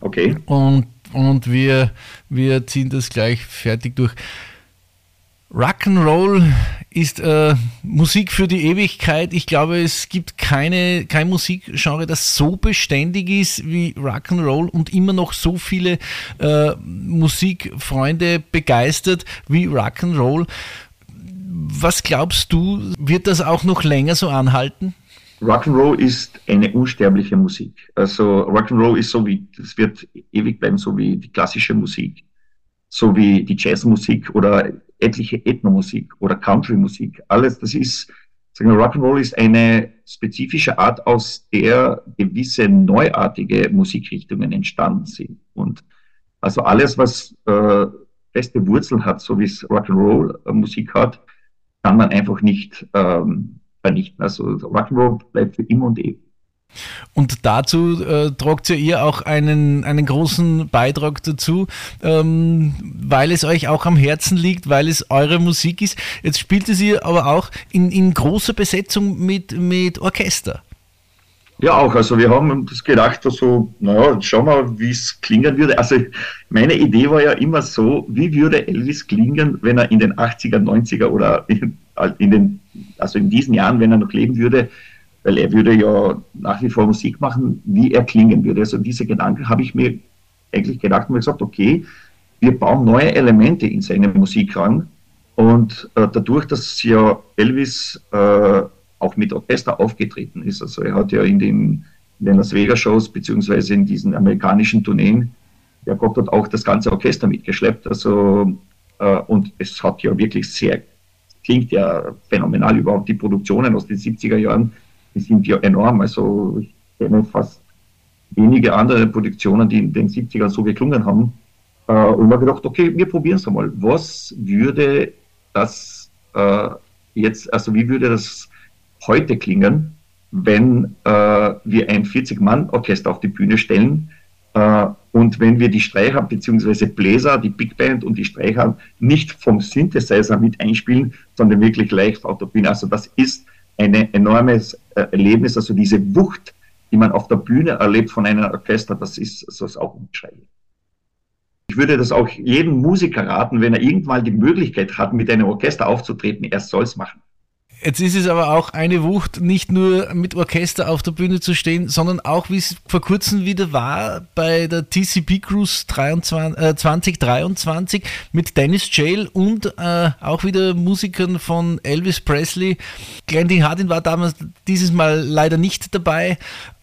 Okay. 0.00 0.36
und, 0.46 0.86
und 1.12 1.50
wir, 1.50 1.92
wir 2.28 2.66
ziehen 2.66 2.90
das 2.90 3.08
gleich 3.08 3.44
fertig 3.44 3.94
durch. 3.94 4.12
Rock'n'Roll 5.54 6.52
ist 6.90 7.20
äh, 7.20 7.54
Musik 7.82 8.32
für 8.32 8.48
die 8.48 8.66
Ewigkeit. 8.66 9.32
Ich 9.32 9.46
glaube, 9.46 9.80
es 9.80 10.08
gibt 10.08 10.36
keine, 10.36 11.06
kein 11.06 11.28
Musikgenre, 11.28 12.06
das 12.06 12.34
so 12.34 12.56
beständig 12.56 13.30
ist 13.30 13.64
wie 13.64 13.94
Rock'n'Roll 13.94 14.68
und 14.68 14.92
immer 14.92 15.12
noch 15.12 15.32
so 15.32 15.56
viele 15.56 15.98
äh, 16.38 16.72
Musikfreunde 16.84 18.40
begeistert 18.40 19.24
wie 19.46 19.68
Rock'n'Roll. 19.68 20.46
Was 21.50 22.02
glaubst 22.02 22.52
du, 22.52 22.92
wird 22.98 23.26
das 23.28 23.40
auch 23.40 23.62
noch 23.62 23.84
länger 23.84 24.16
so 24.16 24.28
anhalten? 24.28 24.94
Rock'n'Roll 25.40 26.00
ist 26.00 26.40
eine 26.48 26.72
unsterbliche 26.72 27.36
Musik. 27.36 27.92
Also 27.94 28.48
Rock'n'Roll 28.48 28.98
ist 28.98 29.10
so 29.10 29.24
wie, 29.24 29.46
es 29.58 29.78
wird 29.78 30.08
ewig 30.32 30.58
bleiben, 30.58 30.78
so 30.78 30.96
wie 30.96 31.16
die 31.16 31.30
klassische 31.30 31.74
Musik, 31.74 32.24
so 32.88 33.14
wie 33.14 33.44
die 33.44 33.56
Jazzmusik 33.56 34.34
oder 34.34 34.72
etliche 34.98 35.36
Ethnomusik 35.46 36.12
oder 36.18 36.34
Countrymusik. 36.34 37.22
Alles, 37.28 37.58
das 37.58 37.74
ist, 37.74 38.12
sagen 38.52 38.70
wir, 38.70 38.78
Rock'n'Roll 38.78 39.20
ist 39.20 39.38
eine 39.38 39.92
spezifische 40.06 40.76
Art, 40.76 41.06
aus 41.06 41.48
der 41.50 42.02
gewisse 42.16 42.68
neuartige 42.68 43.70
Musikrichtungen 43.70 44.50
entstanden 44.50 45.06
sind. 45.06 45.38
Und 45.54 45.84
also 46.40 46.62
alles, 46.62 46.98
was 46.98 47.36
äh, 47.46 47.86
feste 48.32 48.66
Wurzeln 48.66 49.04
hat, 49.04 49.20
so 49.20 49.38
wie 49.38 49.44
es 49.44 49.64
Rock'n'Roll 49.68 50.34
äh, 50.46 50.52
Musik 50.52 50.94
hat, 50.94 51.20
kann 51.84 51.96
man 51.96 52.10
einfach 52.10 52.42
nicht 52.42 52.86
ähm, 52.94 53.57
vernichten. 53.82 54.22
Also 54.22 54.44
Rock'n'Roll 54.44 55.20
bleibt 55.32 55.56
für 55.56 55.62
immer 55.62 55.86
und 55.86 55.98
ewig. 55.98 56.20
Und 57.14 57.46
dazu 57.46 58.02
äh, 58.04 58.30
tragt 58.32 58.68
ja 58.68 58.76
ihr 58.76 59.02
auch 59.02 59.22
einen, 59.22 59.84
einen 59.84 60.06
großen 60.06 60.68
Beitrag 60.68 61.22
dazu, 61.22 61.66
ähm, 62.02 62.74
weil 62.82 63.32
es 63.32 63.44
euch 63.44 63.68
auch 63.68 63.86
am 63.86 63.96
Herzen 63.96 64.36
liegt, 64.36 64.68
weil 64.68 64.86
es 64.86 65.10
eure 65.10 65.38
Musik 65.38 65.82
ist. 65.82 65.98
Jetzt 66.22 66.38
spielt 66.38 66.68
es 66.68 66.80
ihr 66.80 67.04
aber 67.04 67.26
auch 67.26 67.50
in, 67.72 67.90
in 67.90 68.12
großer 68.12 68.52
Besetzung 68.52 69.18
mit, 69.18 69.58
mit 69.58 69.98
Orchester. 69.98 70.62
Ja, 71.60 71.76
auch. 71.76 71.92
Also 71.96 72.16
wir 72.16 72.30
haben 72.30 72.50
uns 72.52 72.84
gedacht, 72.84 73.24
also, 73.26 73.74
naja, 73.80 74.20
schauen 74.20 74.46
wir, 74.46 74.78
wie 74.78 74.90
es 74.90 75.20
klingen 75.20 75.56
würde. 75.58 75.76
Also 75.76 75.96
meine 76.50 76.74
Idee 76.74 77.10
war 77.10 77.20
ja 77.20 77.32
immer 77.32 77.62
so, 77.62 78.06
wie 78.08 78.32
würde 78.32 78.68
Elvis 78.68 79.04
klingen, 79.04 79.58
wenn 79.62 79.78
er 79.78 79.90
in 79.90 79.98
den 79.98 80.14
80er, 80.14 80.58
90er 80.58 81.06
oder 81.06 81.44
in, 81.48 81.76
in 82.18 82.30
den, 82.30 82.60
also 82.98 83.18
in 83.18 83.30
diesen 83.30 83.54
Jahren, 83.54 83.80
wenn 83.80 83.92
er 83.92 83.98
noch 83.98 84.12
leben 84.12 84.36
würde, 84.36 84.68
weil 85.24 85.38
er 85.38 85.52
würde 85.52 85.74
ja 85.74 86.20
nach 86.34 86.62
wie 86.62 86.70
vor 86.70 86.86
Musik 86.86 87.20
machen, 87.20 87.62
wie 87.64 87.92
er 87.92 88.04
klingen 88.04 88.44
würde. 88.44 88.60
Also 88.60 88.78
diese 88.78 89.04
Gedanken 89.04 89.48
habe 89.48 89.62
ich 89.62 89.74
mir 89.74 89.98
eigentlich 90.52 90.78
gedacht 90.80 91.08
und 91.08 91.16
gesagt, 91.16 91.42
okay, 91.42 91.84
wir 92.40 92.58
bauen 92.58 92.84
neue 92.84 93.14
Elemente 93.14 93.66
in 93.66 93.82
seine 93.82 94.08
Musik 94.08 94.56
ran. 94.56 94.88
Und 95.34 95.88
äh, 95.94 96.08
dadurch, 96.12 96.46
dass 96.46 96.82
ja 96.82 97.18
Elvis 97.36 98.00
äh, 98.12 98.62
auch 98.98 99.16
mit 99.16 99.32
Orchester 99.32 99.78
aufgetreten 99.78 100.42
ist, 100.42 100.62
also 100.62 100.82
er 100.82 100.94
hat 100.94 101.12
ja 101.12 101.22
in 101.22 101.38
den, 101.38 101.84
in 102.20 102.26
den 102.26 102.36
Las 102.36 102.52
Vegas 102.52 102.80
Shows 102.80 103.08
beziehungsweise 103.08 103.74
in 103.74 103.86
diesen 103.86 104.14
amerikanischen 104.14 104.82
Tourneen, 104.82 105.32
der 105.86 105.94
Gott 105.94 106.16
hat 106.16 106.28
auch 106.28 106.48
das 106.48 106.64
ganze 106.64 106.90
Orchester 106.90 107.26
mitgeschleppt. 107.26 107.86
Also 107.86 108.58
äh, 108.98 109.16
und 109.26 109.52
es 109.58 109.82
hat 109.82 110.02
ja 110.02 110.16
wirklich 110.16 110.52
sehr, 110.52 110.82
klingt 111.48 111.72
ja 111.72 112.14
phänomenal 112.28 112.76
überhaupt 112.76 113.08
die 113.08 113.14
Produktionen 113.14 113.74
aus 113.74 113.86
den 113.86 113.96
70er 113.96 114.36
Jahren 114.36 114.70
die 115.14 115.20
sind 115.20 115.46
ja 115.46 115.56
enorm. 115.58 116.00
Also 116.02 116.58
ich 116.60 116.74
kenne 116.98 117.24
fast 117.24 117.62
wenige 118.30 118.74
andere 118.74 119.06
Produktionen, 119.06 119.66
die 119.68 119.78
in 119.78 119.92
den 119.92 120.08
70ern 120.08 120.50
so 120.50 120.62
geklungen 120.62 121.04
haben. 121.04 121.32
Äh, 121.86 121.92
und 121.92 122.28
mir 122.28 122.38
gedacht, 122.38 122.64
okay, 122.66 122.94
wir 122.94 123.06
probieren 123.06 123.36
es 123.36 123.46
einmal. 123.46 123.72
Was 123.76 124.34
würde 124.38 125.12
das 125.54 126.10
äh, 126.34 126.68
jetzt, 127.14 127.50
also 127.52 127.74
wie 127.74 127.88
würde 127.88 128.10
das 128.10 128.48
heute 129.06 129.38
klingen, 129.38 129.94
wenn 130.30 130.96
äh, 131.04 131.54
wir 131.64 131.88
ein 131.88 132.04
40-Mann-Orchester 132.04 133.10
auf 133.10 133.20
die 133.20 133.28
Bühne 133.28 133.56
stellen 133.56 134.10
und 134.54 135.40
wenn 135.40 135.58
wir 135.58 135.68
die 135.68 135.80
Streicher 135.80 136.22
bzw. 136.22 136.86
Bläser, 136.86 137.38
die 137.38 137.50
Big 137.50 137.76
Band 137.76 138.04
und 138.04 138.16
die 138.16 138.24
Streicher 138.24 138.76
nicht 138.98 139.32
vom 139.32 139.60
Synthesizer 139.60 140.38
mit 140.38 140.60
einspielen, 140.60 141.14
sondern 141.34 141.60
wirklich 141.60 141.90
live 141.90 142.24
auf 142.24 142.38
der 142.38 142.46
Bühne. 142.46 142.68
Also 142.68 142.86
das 142.86 143.06
ist 143.16 143.46
ein 143.78 143.94
enormes 143.94 144.74
äh, 144.94 145.06
Erlebnis, 145.12 145.56
also 145.56 145.72
diese 145.74 145.98
Wucht, 146.14 146.54
die 146.90 146.96
man 146.96 147.12
auf 147.12 147.28
der 147.28 147.36
Bühne 147.36 147.72
erlebt 147.72 148.10
von 148.10 148.26
einem 148.26 148.44
Orchester, 148.44 148.94
das 148.94 149.18
ist, 149.18 149.46
das 149.46 149.60
ist 149.60 149.76
auch 149.76 149.94
unbeschreiblich. 149.94 150.48
Ich 151.70 151.76
würde 151.76 151.96
das 151.96 152.12
auch 152.12 152.28
jedem 152.28 152.78
Musiker 152.78 153.26
raten, 153.26 153.60
wenn 153.60 153.74
er 153.74 153.82
irgendwann 153.82 154.24
die 154.24 154.30
Möglichkeit 154.30 154.96
hat, 154.96 155.12
mit 155.12 155.30
einem 155.30 155.46
Orchester 155.46 155.86
aufzutreten, 155.86 156.44
er 156.44 156.60
soll 156.60 156.84
es 156.84 156.96
machen. 156.96 157.20
Jetzt 157.80 158.00
ist 158.00 158.16
es 158.16 158.26
aber 158.26 158.50
auch 158.50 158.70
eine 158.70 159.04
Wucht, 159.04 159.40
nicht 159.40 159.70
nur 159.70 160.12
mit 160.12 160.34
Orchester 160.34 160.90
auf 160.90 161.02
der 161.02 161.12
Bühne 161.12 161.38
zu 161.38 161.54
stehen, 161.54 161.88
sondern 161.88 162.18
auch, 162.18 162.50
wie 162.50 162.56
es 162.56 162.74
vor 162.88 163.00
kurzem 163.00 163.44
wieder 163.44 163.72
war, 163.72 164.26
bei 164.34 164.66
der 164.66 164.90
TCP 164.90 165.38
Cruise 165.40 165.84
23, 165.86 166.58
äh, 166.60 166.74
2023 166.74 168.02
mit 168.32 168.56
Dennis 168.56 168.88
Jail 168.90 169.28
und 169.32 169.78
äh, 169.78 170.10
auch 170.20 170.42
wieder 170.42 170.74
Musikern 170.74 171.38
von 171.38 171.78
Elvis 171.84 172.20
Presley. 172.20 172.78
Glendy 173.26 173.58
Hardin 173.58 173.88
war 173.88 174.00
damals 174.00 174.34
dieses 174.66 174.90
Mal 174.90 175.20
leider 175.20 175.56
nicht 175.56 175.94
dabei, 175.94 176.36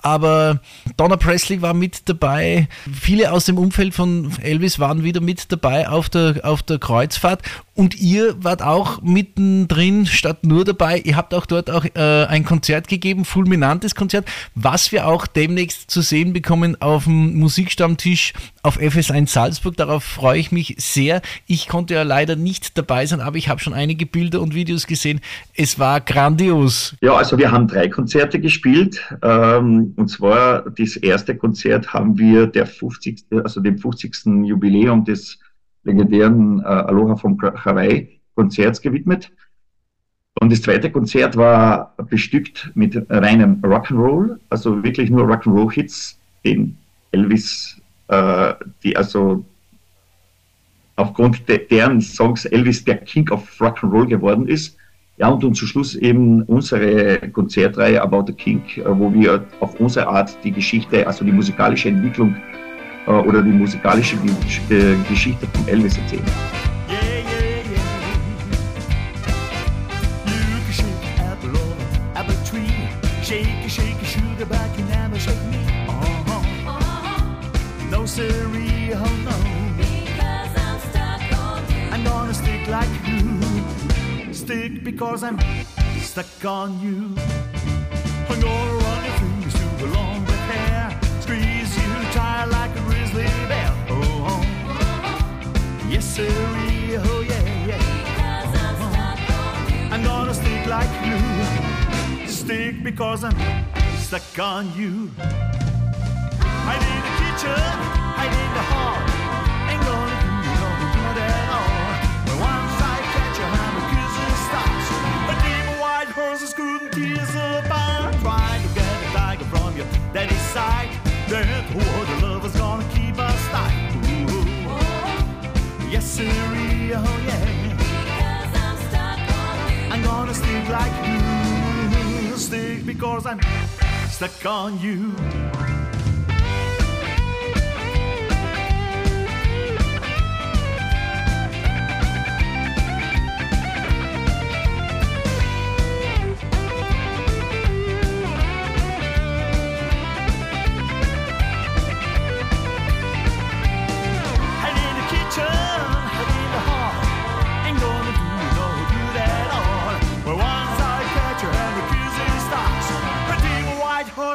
aber 0.05 0.59
Donna 0.97 1.17
Presley 1.17 1.63
war 1.63 1.73
mit 1.73 2.07
dabei. 2.07 2.67
Viele 2.93 3.31
aus 3.31 3.45
dem 3.45 3.57
Umfeld 3.57 3.95
von 3.95 4.31
Elvis 4.39 4.77
waren 4.77 5.03
wieder 5.03 5.19
mit 5.19 5.51
dabei 5.51 5.89
auf 5.89 6.09
der, 6.09 6.41
auf 6.43 6.61
der 6.61 6.77
Kreuzfahrt. 6.77 7.41
Und 7.73 7.99
ihr 7.99 8.41
wart 8.41 8.61
auch 8.61 9.01
mittendrin 9.01 10.05
statt 10.05 10.45
nur 10.45 10.63
dabei. 10.63 10.99
Ihr 10.99 11.17
habt 11.17 11.33
auch 11.33 11.45
dort 11.45 11.69
auch 11.69 11.83
äh, 11.83 12.25
ein 12.25 12.45
Konzert 12.45 12.87
gegeben, 12.87 13.25
fulminantes 13.25 13.95
Konzert, 13.95 14.27
was 14.53 14.93
wir 14.93 15.07
auch 15.07 15.27
demnächst 15.27 15.91
zu 15.91 16.01
sehen 16.01 16.31
bekommen 16.31 16.79
auf 16.81 17.03
dem 17.05 17.37
Musikstammtisch 17.37 18.33
auf 18.63 18.79
FS1 18.79 19.27
Salzburg. 19.27 19.75
Darauf 19.75 20.03
freue 20.03 20.39
ich 20.39 20.51
mich 20.51 20.75
sehr. 20.77 21.21
Ich 21.47 21.67
konnte 21.67 21.95
ja 21.95 22.03
leider 22.03 22.35
nicht 22.35 22.77
dabei 22.77 23.07
sein, 23.07 23.19
aber 23.21 23.37
ich 23.37 23.49
habe 23.49 23.59
schon 23.59 23.73
einige 23.73 24.05
Bilder 24.05 24.39
und 24.39 24.55
Videos 24.55 24.87
gesehen. 24.87 25.19
Es 25.57 25.79
war 25.79 26.01
grandios. 26.01 26.95
Ja, 27.01 27.13
also 27.13 27.37
wir 27.37 27.49
haben 27.49 27.67
drei 27.67 27.87
Konzerte 27.87 28.39
gespielt. 28.39 29.01
Ähm, 29.21 29.93
und 29.95 30.09
zwar 30.09 30.69
das 30.69 30.97
erste 30.97 31.35
Konzert 31.35 31.93
haben 31.93 32.17
wir 32.17 32.47
der 32.47 32.65
50. 32.65 33.25
also 33.43 33.61
dem 33.61 33.77
50. 33.77 34.25
Jubiläum 34.43 35.05
des 35.05 35.39
legendären 35.83 36.59
äh, 36.59 36.65
Aloha 36.65 37.15
vom 37.15 37.39
Hawaii 37.41 38.19
Konzerts 38.35 38.81
gewidmet. 38.81 39.31
Und 40.41 40.51
das 40.51 40.61
zweite 40.61 40.91
Konzert 40.91 41.37
war 41.37 41.95
bestückt 42.09 42.71
mit 42.75 43.09
reinem 43.09 43.61
Rock'n'Roll, 43.61 44.37
also 44.49 44.83
wirklich 44.83 45.09
nur 45.09 45.23
Rock'n'Roll-Hits, 45.23 46.19
den 46.43 46.77
Elvis, 47.11 47.79
äh, 48.09 48.53
die 48.83 48.97
also 48.97 49.45
aufgrund 50.97 51.47
de 51.47 51.65
deren 51.65 52.01
Songs 52.01 52.43
Elvis 52.43 52.83
der 52.83 52.97
King 52.97 53.29
of 53.29 53.49
Rock'n'Roll 53.61 54.07
geworden 54.07 54.47
ist. 54.49 54.77
Ja, 55.17 55.29
und, 55.29 55.43
und 55.45 55.55
zum 55.55 55.67
Schluss 55.67 55.95
eben 55.95 56.43
unsere 56.43 57.17
Konzertreihe 57.29 58.01
About 58.01 58.25
the 58.27 58.33
King, 58.33 58.61
äh, 58.75 58.83
wo 58.85 59.13
wir 59.13 59.45
auf 59.61 59.79
unsere 59.79 60.07
Art 60.07 60.37
die 60.43 60.51
Geschichte, 60.51 61.07
also 61.07 61.23
die 61.23 61.31
musikalische 61.31 61.87
Entwicklung 61.87 62.35
äh, 63.07 63.11
oder 63.11 63.41
die 63.41 63.51
musikalische 63.51 64.17
Geschichte 65.07 65.47
von 65.53 65.67
Elvis 65.69 65.97
erzählen. 65.97 66.74
Stick 84.45 84.83
because 84.83 85.23
I'm 85.23 85.39
stuck 85.99 86.45
on 86.45 86.79
you. 86.79 87.15
I'm 88.29 88.39
gonna 88.39 88.73
run 88.83 89.05
your 89.05 89.17
fingers 89.17 89.55
through 89.55 89.87
the 89.87 89.93
long 89.95 90.23
black 90.23 90.49
hair, 90.51 90.99
squeeze 91.21 91.75
you 91.75 91.91
tight 92.11 92.45
like 92.45 92.69
a 92.75 92.81
grizzly 92.81 93.23
bear. 93.49 93.71
Oh, 93.89 94.29
oh. 94.29 94.41
yes 95.89 96.05
sir, 96.05 96.29
oh 96.29 97.25
yeah, 97.27 97.69
yeah. 97.69 97.81
Oh, 98.53 98.83
oh. 98.83 99.93
I'm 99.93 100.03
gonna 100.03 100.33
stick 100.35 100.67
like 100.67 100.91
glue, 101.03 102.27
stick 102.27 102.83
because 102.83 103.23
I'm 103.23 103.37
stuck 103.97 104.37
on 104.37 104.71
you. 104.77 105.09
I 106.71 106.75
need 106.85 107.03
a 107.09 107.13
kitchen, 107.21 107.65
I 108.21 108.25
need 108.35 108.51
the 108.57 108.65
hall. 108.71 109.04
White 116.25 116.31
horses 116.31 116.53
couldn't 116.53 116.91
tease 116.91 117.35
apart. 117.35 118.13
Trying 118.21 118.61
to 118.67 118.73
get 118.73 118.85
a 118.85 119.11
tiger 119.13 119.45
from 119.45 119.75
your 119.77 119.87
daddy's 120.13 120.41
side. 120.53 120.89
That 121.29 121.45
the 121.71 122.25
love 122.25 122.45
is 122.45 122.53
gonna 122.53 122.87
keep 122.93 123.17
us 123.17 123.47
tight. 123.47 123.91
Ooh. 123.95 125.89
Yes, 125.89 126.05
sir, 126.05 126.23
oh 126.25 127.19
yeah. 127.27 127.51
I'm 129.91 130.01
gonna 130.03 130.33
stick 130.33 130.69
like 130.69 130.95
you, 131.07 132.37
stick 132.37 132.85
because 132.85 133.25
I'm 133.25 133.39
stuck 134.09 134.45
on 134.45 134.79
you. 134.79 135.13